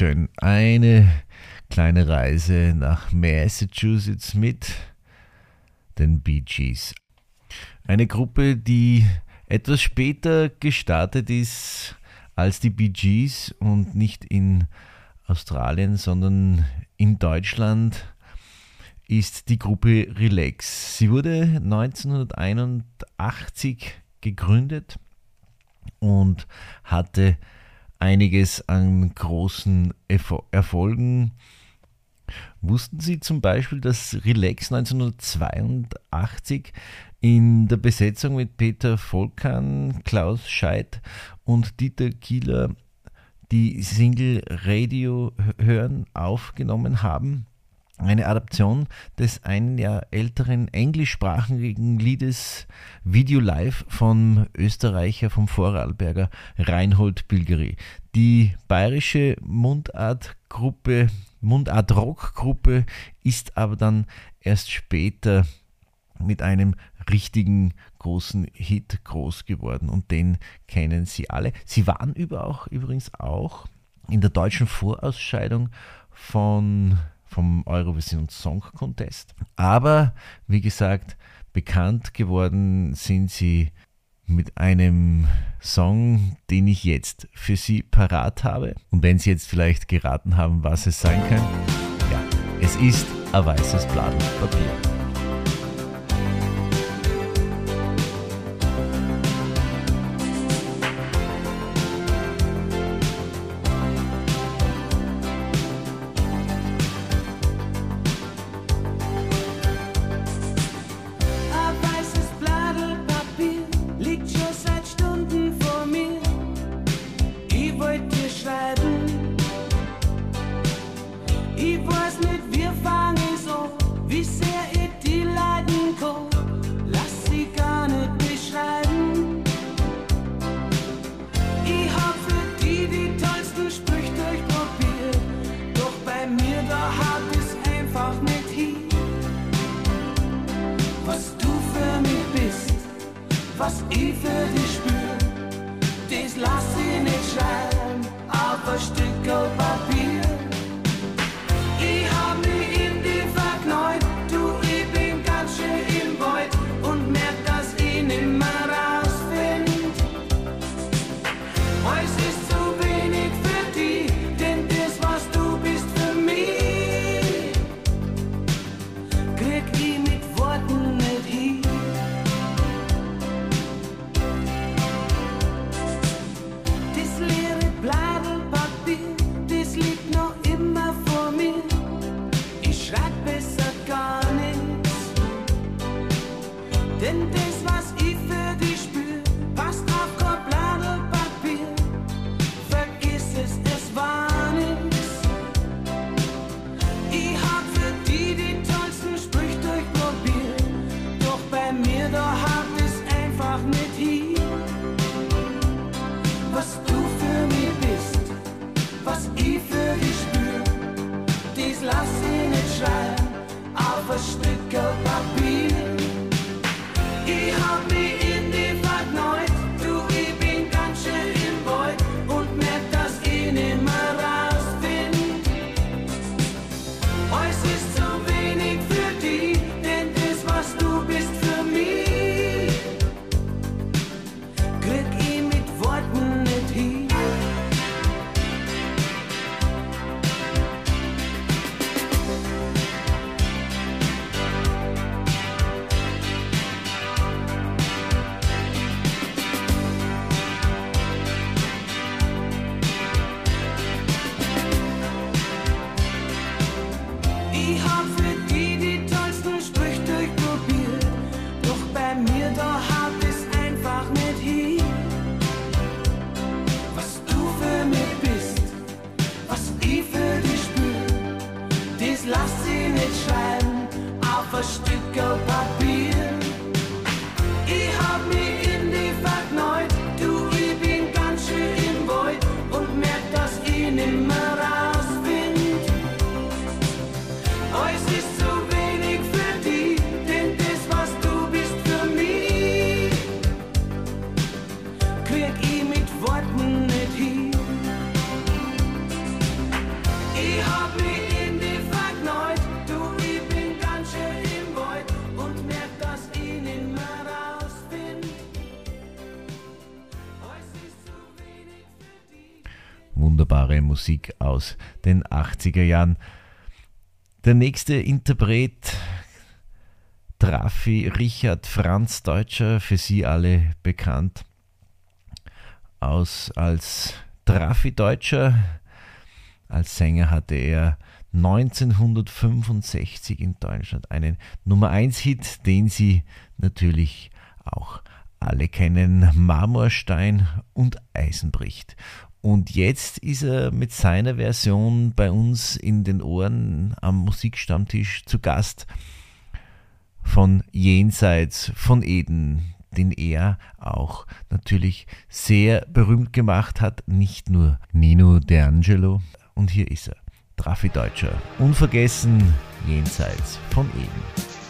Schön. 0.03 0.27
Eine 0.35 1.09
kleine 1.69 2.09
Reise 2.09 2.73
nach 2.75 3.13
Massachusetts 3.13 4.33
mit 4.33 4.73
den 5.97 6.19
Bee 6.19 6.41
Gees. 6.41 6.93
Eine 7.87 8.05
Gruppe, 8.05 8.57
die 8.57 9.07
etwas 9.47 9.81
später 9.81 10.49
gestartet 10.49 11.29
ist 11.29 11.95
als 12.35 12.59
die 12.59 12.69
Bee 12.69 12.89
Gees 12.89 13.55
und 13.59 13.95
nicht 13.95 14.25
in 14.25 14.65
Australien, 15.25 15.95
sondern 15.95 16.65
in 16.97 17.17
Deutschland 17.17 18.13
ist 19.07 19.47
die 19.47 19.57
Gruppe 19.57 20.13
Relax. 20.17 20.97
Sie 20.97 21.11
wurde 21.11 21.61
1981 21.63 23.93
gegründet 24.19 24.99
und 25.99 26.45
hatte 26.83 27.37
einiges 28.03 28.67
an 28.67 29.15
großen 29.15 29.93
Erfo- 30.09 30.43
Erfolgen. 30.51 31.31
Wussten 32.61 32.99
Sie 32.99 33.21
zum 33.21 33.39
Beispiel, 33.39 33.79
dass 33.79 34.17
Relax 34.25 34.73
1982 34.73 36.73
in 37.21 37.69
der 37.69 37.77
Besetzung 37.77 38.35
mit 38.35 38.57
Peter 38.57 38.97
Volkan, 38.97 40.03
Klaus 40.03 40.49
Scheidt 40.49 41.01
und 41.45 41.79
Dieter 41.79 42.09
Kieler 42.09 42.75
die 43.53 43.81
Single 43.81 44.43
Radio 44.49 45.31
hören 45.57 46.05
aufgenommen 46.13 47.03
haben? 47.03 47.45
Eine 48.03 48.27
Adaption 48.27 48.87
des 49.17 49.43
ein 49.43 49.77
Jahr 49.77 50.05
älteren 50.11 50.67
englischsprachigen 50.67 51.99
Liedes 51.99 52.67
Video 53.05 53.39
Live 53.39 53.85
vom 53.87 54.45
Österreicher, 54.57 55.29
vom 55.29 55.47
Vorarlberger 55.47 56.29
Reinhold 56.57 57.29
Bilgeri. 57.29 57.77
Die 58.13 58.55
bayerische 58.67 59.37
Mundartgruppe, 59.41 61.07
Mundart-Rock-Gruppe 61.39 62.85
ist 63.23 63.55
aber 63.57 63.77
dann 63.77 64.05
erst 64.41 64.69
später 64.69 65.45
mit 66.19 66.41
einem 66.41 66.75
richtigen 67.09 67.73
großen 67.99 68.47
Hit 68.53 68.99
groß 69.05 69.45
geworden 69.45 69.87
und 69.87 70.11
den 70.11 70.39
kennen 70.67 71.05
Sie 71.05 71.29
alle. 71.29 71.53
Sie 71.63 71.87
waren 71.87 72.13
über 72.13 72.45
auch, 72.47 72.67
übrigens 72.67 73.13
auch 73.13 73.65
in 74.09 74.19
der 74.19 74.29
deutschen 74.29 74.67
Vorausscheidung 74.67 75.69
von, 76.11 76.97
vom 77.33 77.63
Eurovision 77.65 78.29
Song 78.29 78.61
Contest. 78.61 79.33
Aber 79.55 80.13
wie 80.47 80.61
gesagt, 80.61 81.17
bekannt 81.51 82.13
geworden 82.13 82.93
sind 82.93 83.31
Sie 83.31 83.71
mit 84.25 84.57
einem 84.57 85.27
Song, 85.59 86.37
den 86.49 86.67
ich 86.67 86.83
jetzt 86.83 87.27
für 87.33 87.55
Sie 87.55 87.81
parat 87.83 88.43
habe. 88.43 88.75
Und 88.91 89.03
wenn 89.03 89.19
Sie 89.19 89.31
jetzt 89.31 89.47
vielleicht 89.47 89.87
geraten 89.87 90.37
haben, 90.37 90.63
was 90.63 90.85
es 90.85 91.01
sein 91.01 91.21
kann, 91.27 91.43
ja, 92.11 92.21
es 92.61 92.75
ist 92.75 93.07
ein 93.31 93.45
weißes 93.45 93.87
Blatt 93.87 94.17
Papier. 94.39 94.92
Aus 314.53 314.77
den 315.03 315.23
80er 315.23 315.81
Jahren. 315.81 316.17
Der 317.43 317.55
nächste 317.55 317.95
Interpret, 317.95 318.95
Trafi 320.37 321.07
Richard 321.07 321.65
Franz 321.65 322.21
Deutscher, 322.21 322.79
für 322.79 322.97
Sie 322.97 323.25
alle 323.25 323.71
bekannt 323.81 324.45
aus 325.99 326.51
als 326.51 327.15
Trafi 327.45 327.95
Deutscher. 327.95 328.59
Als 329.67 329.97
Sänger 329.97 330.29
hatte 330.29 330.55
er 330.55 330.99
1965 331.33 333.39
in 333.39 333.55
Deutschland 333.59 334.11
einen 334.11 334.37
Nummer 334.65 334.91
1 334.91 335.17
Hit, 335.17 335.65
den 335.65 335.89
Sie 335.89 336.23
natürlich 336.57 337.31
auch 337.65 338.03
alle 338.39 338.67
kennen, 338.67 339.31
Marmorstein 339.33 340.47
und 340.73 340.97
Eisenbricht. 341.13 341.95
Und 342.43 342.75
jetzt 342.75 343.19
ist 343.19 343.43
er 343.43 343.71
mit 343.71 343.93
seiner 343.93 344.35
Version 344.35 345.13
bei 345.15 345.31
uns 345.31 345.77
in 345.77 346.03
den 346.03 346.21
Ohren 346.21 346.93
am 346.99 347.19
Musikstammtisch 347.19 348.25
zu 348.25 348.39
Gast 348.39 348.85
von 350.21 350.61
Jenseits 350.73 351.71
von 351.73 352.03
Eden, 352.03 352.75
den 352.91 353.13
er 353.13 353.57
auch 353.77 354.27
natürlich 354.49 355.07
sehr 355.29 355.85
berühmt 355.87 356.33
gemacht 356.33 356.81
hat, 356.81 357.03
nicht 357.07 357.49
nur 357.49 357.79
Nino 357.93 358.39
D'Angelo. 358.39 359.21
Und 359.53 359.71
hier 359.71 359.89
ist 359.89 360.09
er, 360.09 360.17
Traffi 360.57 360.89
Deutscher, 360.89 361.31
unvergessen 361.59 362.53
Jenseits 362.85 363.57
von 363.69 363.89
Eden. 363.91 364.62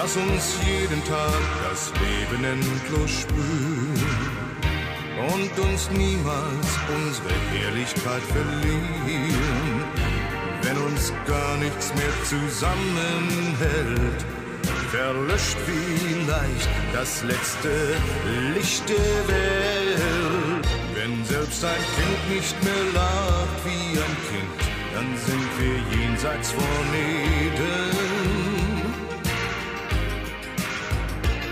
Lass 0.00 0.16
uns 0.16 0.54
jeden 0.64 1.04
Tag 1.06 1.42
das 1.68 1.92
Leben 1.98 2.44
endlos 2.44 3.22
spüren 3.22 3.96
und 5.34 5.58
uns 5.58 5.90
niemals 5.90 6.68
unsere 6.94 7.34
Herrlichkeit 7.50 8.22
verlieren. 8.22 9.82
Wenn 10.62 10.76
uns 10.76 11.12
gar 11.26 11.56
nichts 11.56 11.92
mehr 11.96 12.14
zusammenhält, 12.22 14.24
verlöscht 14.92 15.58
vielleicht 15.66 16.70
das 16.92 17.24
letzte 17.24 17.96
Licht 18.54 18.88
der 18.88 19.28
Welt. 19.34 20.68
Wenn 20.94 21.24
selbst 21.24 21.64
ein 21.64 21.84
Kind 21.96 22.36
nicht 22.36 22.54
mehr 22.62 22.84
lacht 22.94 23.64
wie 23.64 23.98
ein 23.98 24.16
Kind, 24.30 24.60
dann 24.94 25.16
sind 25.26 25.50
wir 25.58 25.76
jenseits 25.98 26.52
von 26.52 26.94
Eden. 26.94 28.07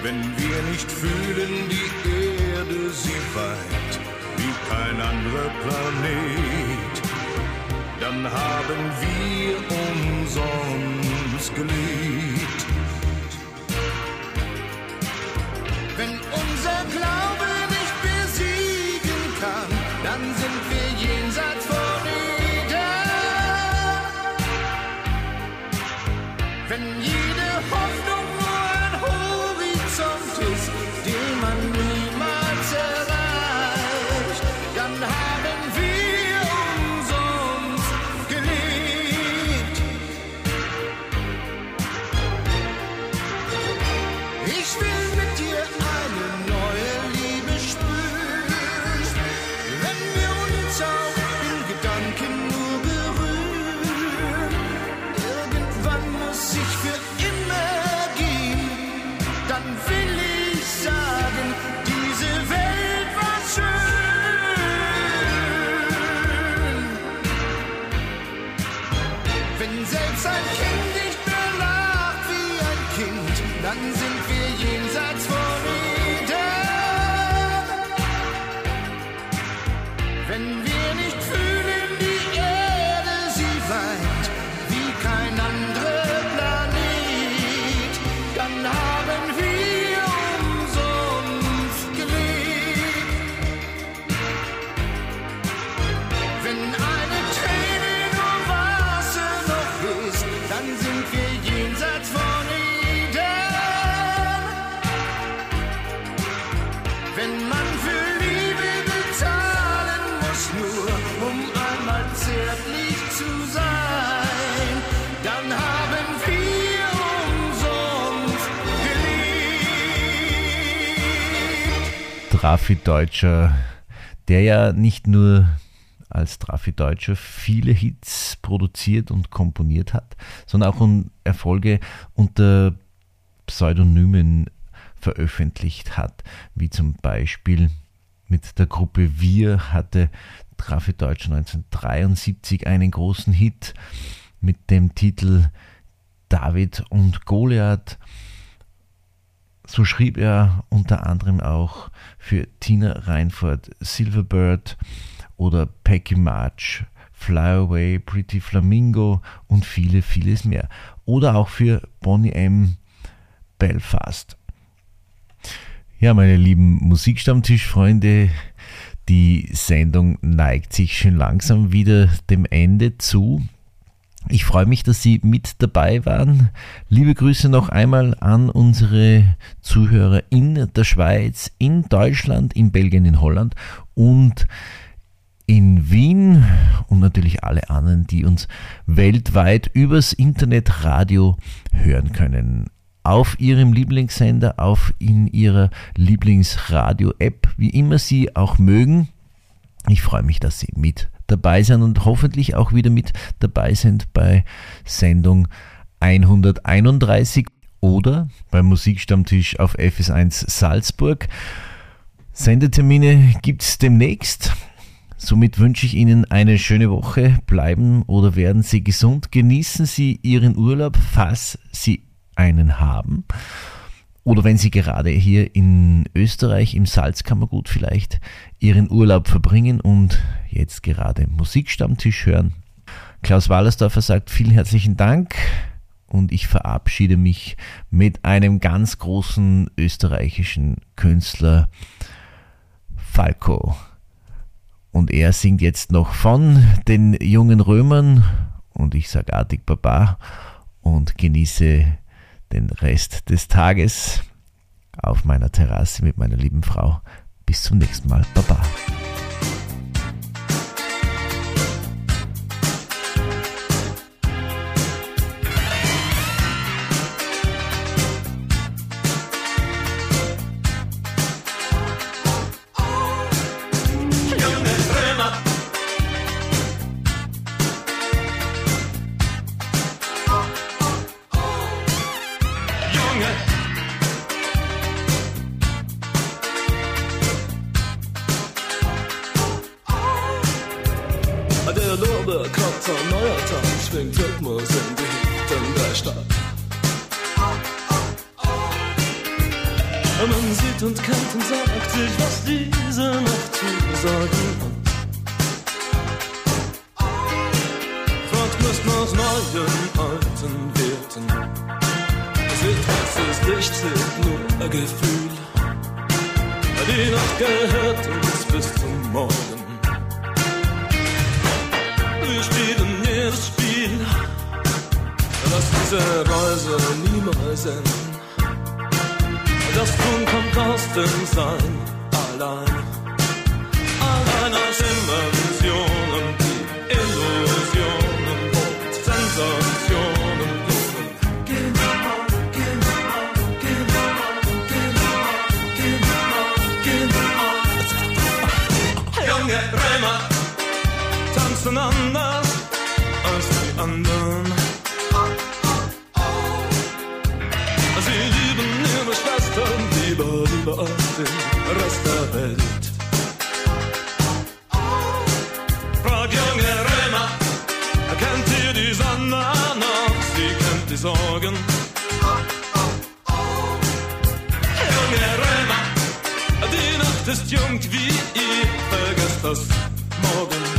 Wenn 0.06 0.22
wir 0.38 0.62
nicht 0.70 0.88
fühlen, 0.88 1.68
die 1.68 1.88
Erde 2.54 2.90
sie 2.92 3.20
weit 3.34 3.94
wie 4.36 4.54
kein 4.70 5.00
anderer 5.00 5.50
Planet, 5.64 6.94
dann 7.98 8.22
haben 8.24 8.82
wir 9.00 9.56
umsonst 9.88 11.52
geliebt. 11.56 12.66
Wenn 15.96 16.10
unser 16.10 16.84
Glaube 16.96 17.65
Wenn 80.28 80.42
wir 80.42 80.94
nicht 80.96 81.22
fühlen, 81.22 81.88
die 82.00 82.36
Erde 82.36 83.30
sie 83.32 83.56
weint, 83.70 84.30
wie 84.68 84.90
kein 85.00 85.38
anderer. 85.38 85.75
Trafi-Deutscher, 122.46 123.56
der 124.28 124.40
ja 124.42 124.72
nicht 124.72 125.08
nur 125.08 125.48
als 126.08 126.38
Trafi-Deutscher 126.38 127.16
viele 127.16 127.72
Hits 127.72 128.36
produziert 128.40 129.10
und 129.10 129.30
komponiert 129.30 129.92
hat, 129.92 130.16
sondern 130.46 130.72
auch 130.72 130.88
Erfolge 131.24 131.80
unter 132.14 132.76
Pseudonymen 133.48 134.46
veröffentlicht 134.94 135.96
hat, 135.96 136.22
wie 136.54 136.70
zum 136.70 136.94
Beispiel 137.02 137.68
mit 138.28 138.56
der 138.60 138.66
Gruppe 138.66 139.18
Wir 139.18 139.72
hatte 139.72 140.08
Trafi 140.56 140.92
Deutsch 140.92 141.24
1973 141.24 142.68
einen 142.68 142.92
großen 142.92 143.32
Hit 143.32 143.74
mit 144.40 144.70
dem 144.70 144.94
Titel 144.94 145.46
David 146.28 146.84
und 146.90 147.24
Goliath. 147.24 147.98
So 149.66 149.84
schrieb 149.84 150.16
er 150.16 150.64
unter 150.68 151.06
anderem 151.06 151.40
auch 151.40 151.90
für 152.18 152.46
Tina 152.60 152.92
Reinfurt 152.92 153.70
Silverbird 153.80 154.78
oder 155.36 155.66
Peggy 155.66 156.14
March, 156.14 156.84
Fly 157.12 157.58
Away, 157.58 157.98
Pretty 157.98 158.40
Flamingo 158.40 159.20
und 159.48 159.64
viele, 159.64 160.02
vieles 160.02 160.44
mehr. 160.44 160.68
Oder 161.04 161.34
auch 161.34 161.48
für 161.48 161.82
Bonnie 162.00 162.32
M. 162.32 162.76
Belfast. 163.58 164.36
Ja, 165.98 166.14
meine 166.14 166.36
lieben 166.36 166.76
Musikstammtischfreunde, 166.76 168.30
die 169.08 169.48
Sendung 169.52 170.18
neigt 170.20 170.72
sich 170.72 170.98
schon 170.98 171.16
langsam 171.16 171.72
wieder 171.72 172.08
dem 172.28 172.44
Ende 172.44 172.98
zu. 172.98 173.42
Ich 174.28 174.44
freue 174.44 174.66
mich, 174.66 174.82
dass 174.82 175.02
Sie 175.02 175.20
mit 175.22 175.62
dabei 175.62 176.04
waren. 176.04 176.50
Liebe 176.88 177.14
Grüße 177.14 177.48
noch 177.48 177.68
einmal 177.68 178.16
an 178.18 178.50
unsere 178.50 179.36
Zuhörer 179.60 180.24
in 180.30 180.72
der 180.74 180.84
Schweiz, 180.84 181.52
in 181.58 181.84
Deutschland, 181.88 182.54
in 182.54 182.72
Belgien, 182.72 183.04
in 183.04 183.20
Holland 183.20 183.54
und 183.94 184.48
in 185.46 185.90
Wien 185.90 186.44
und 186.88 186.98
natürlich 186.98 187.44
alle 187.44 187.70
anderen, 187.70 188.08
die 188.08 188.24
uns 188.24 188.48
weltweit 188.86 189.70
übers 189.74 190.12
Internetradio 190.12 191.36
hören 191.70 192.10
können. 192.10 192.68
Auf 193.04 193.38
ihrem 193.38 193.72
Lieblingssender, 193.72 194.58
auf 194.58 194.92
in 194.98 195.28
ihrer 195.28 195.70
Lieblingsradio-App, 195.94 197.48
wie 197.56 197.70
immer 197.70 197.98
Sie 197.98 198.34
auch 198.34 198.58
mögen. 198.58 199.08
Ich 199.88 200.02
freue 200.02 200.24
mich, 200.24 200.40
dass 200.40 200.58
Sie 200.58 200.72
mit 200.74 201.08
dabei 201.26 201.62
sind 201.62 201.82
und 201.82 202.04
hoffentlich 202.04 202.54
auch 202.54 202.72
wieder 202.72 202.90
mit 202.90 203.12
dabei 203.38 203.74
sind 203.74 204.12
bei 204.12 204.44
Sendung 204.84 205.48
131 206.00 207.46
oder 207.80 208.28
beim 208.50 208.66
Musikstammtisch 208.66 209.58
auf 209.58 209.78
FS1 209.78 210.50
Salzburg. 210.50 211.28
Sendetermine 212.32 213.34
gibt 213.42 213.62
es 213.62 213.78
demnächst. 213.78 214.52
Somit 215.16 215.58
wünsche 215.58 215.86
ich 215.86 215.94
Ihnen 215.94 216.30
eine 216.30 216.58
schöne 216.58 216.90
Woche. 216.90 217.38
Bleiben 217.46 218.02
oder 218.02 218.36
werden 218.36 218.62
Sie 218.62 218.84
gesund. 218.84 219.32
Genießen 219.32 219.86
Sie 219.86 220.20
Ihren 220.22 220.56
Urlaub, 220.56 220.96
falls 220.96 221.58
Sie 221.72 222.02
einen 222.34 222.78
haben. 222.78 223.24
Oder 224.26 224.42
wenn 224.42 224.58
Sie 224.58 224.72
gerade 224.72 225.10
hier 225.10 225.54
in 225.54 226.02
Österreich 226.12 226.74
im 226.74 226.84
Salzkammergut 226.84 227.68
vielleicht 227.68 228.18
Ihren 228.58 228.90
Urlaub 228.90 229.28
verbringen 229.28 229.80
und 229.80 230.20
jetzt 230.48 230.82
gerade 230.82 231.28
Musikstammtisch 231.28 232.26
hören. 232.26 232.52
Klaus 233.22 233.48
Wallersdorfer 233.48 234.00
sagt 234.00 234.30
vielen 234.30 234.50
herzlichen 234.50 234.96
Dank 234.96 235.36
und 236.08 236.32
ich 236.32 236.48
verabschiede 236.48 237.16
mich 237.16 237.56
mit 237.90 238.24
einem 238.24 238.58
ganz 238.58 238.98
großen 238.98 239.70
österreichischen 239.78 240.78
Künstler 240.96 241.68
Falco. 242.96 243.76
Und 244.90 245.12
er 245.12 245.32
singt 245.32 245.60
jetzt 245.60 245.92
noch 245.92 246.14
von 246.14 246.66
den 246.88 247.16
jungen 247.20 247.60
Römern 247.60 248.24
und 248.70 248.96
ich 248.96 249.08
sage 249.08 249.34
artig 249.34 249.64
Baba 249.64 250.18
und 250.80 251.16
genieße 251.16 251.86
den 252.56 252.70
Rest 252.70 253.28
des 253.28 253.48
Tages 253.48 254.22
auf 255.00 255.24
meiner 255.24 255.52
Terrasse 255.52 256.04
mit 256.04 256.16
meiner 256.16 256.36
lieben 256.36 256.62
Frau. 256.62 257.00
Bis 257.44 257.62
zum 257.62 257.78
nächsten 257.78 258.08
Mal. 258.08 258.24
Baba. 258.34 258.60
Neuen, 309.36 309.90
alten 309.98 310.72
Werten. 310.74 311.26
Sieht, 312.60 312.82
was 312.88 313.12
ist 313.30 313.42
Licht, 313.48 313.74
sieht 313.74 314.24
nur 314.24 314.38
ein 314.64 314.70
Gefühl. 314.70 315.30
Die 316.88 317.10
Nacht 317.10 317.38
gehört 317.38 318.06
uns 318.06 318.44
bis 318.52 318.74
zum 318.74 319.12
Morgen. 319.12 319.60
Wir 322.22 322.42
spielen 322.42 323.02
jedes 323.04 323.46
Spiel, 323.48 324.06
das 325.50 325.64
diese 325.76 326.00
Reise 326.32 326.76
niemals 327.04 327.66
enden. 327.66 328.06
Das 329.74 329.90
Tun 329.96 330.24
kommt 330.32 330.56
aus 330.66 330.82
dem 330.94 331.26
Sein 331.34 331.72
allein. 332.24 332.76
Allein 334.00 334.52
aus 334.54 334.78
Dimensionen, 334.78 335.55
tanzen 351.66 351.78
anders 351.78 352.48
als 353.34 353.46
die 353.48 353.80
anderen. 353.80 354.44
Sie 358.06 358.22
lieben 358.36 358.70
ihre 358.94 359.14
Schwestern 359.14 359.80
lieber, 360.06 360.32
lieber 360.50 360.78
als 360.78 361.06
den 361.16 361.34
Rest 361.78 362.02
der 362.04 362.24
Welt. 362.34 362.84
Frag 366.04 366.30
junge 366.32 366.74
Römer, 366.88 367.28
kennt 368.18 368.48
ihr 368.64 368.72
die 368.72 368.94
Sonne 368.94 369.42
noch? 369.84 370.16
Sie 370.36 370.50
kennt 370.62 370.90
die 370.90 370.96
Sorgen. 370.96 371.54
Junge 374.94 375.28
Römer, 375.42 375.82
die 376.72 376.98
Nacht 376.98 377.26
ist 377.28 377.50
jung 377.50 377.80
wie 377.90 378.08
ihr, 378.08 378.68
vergesst 378.90 379.40
das 379.42 379.60
morgen. 380.22 380.75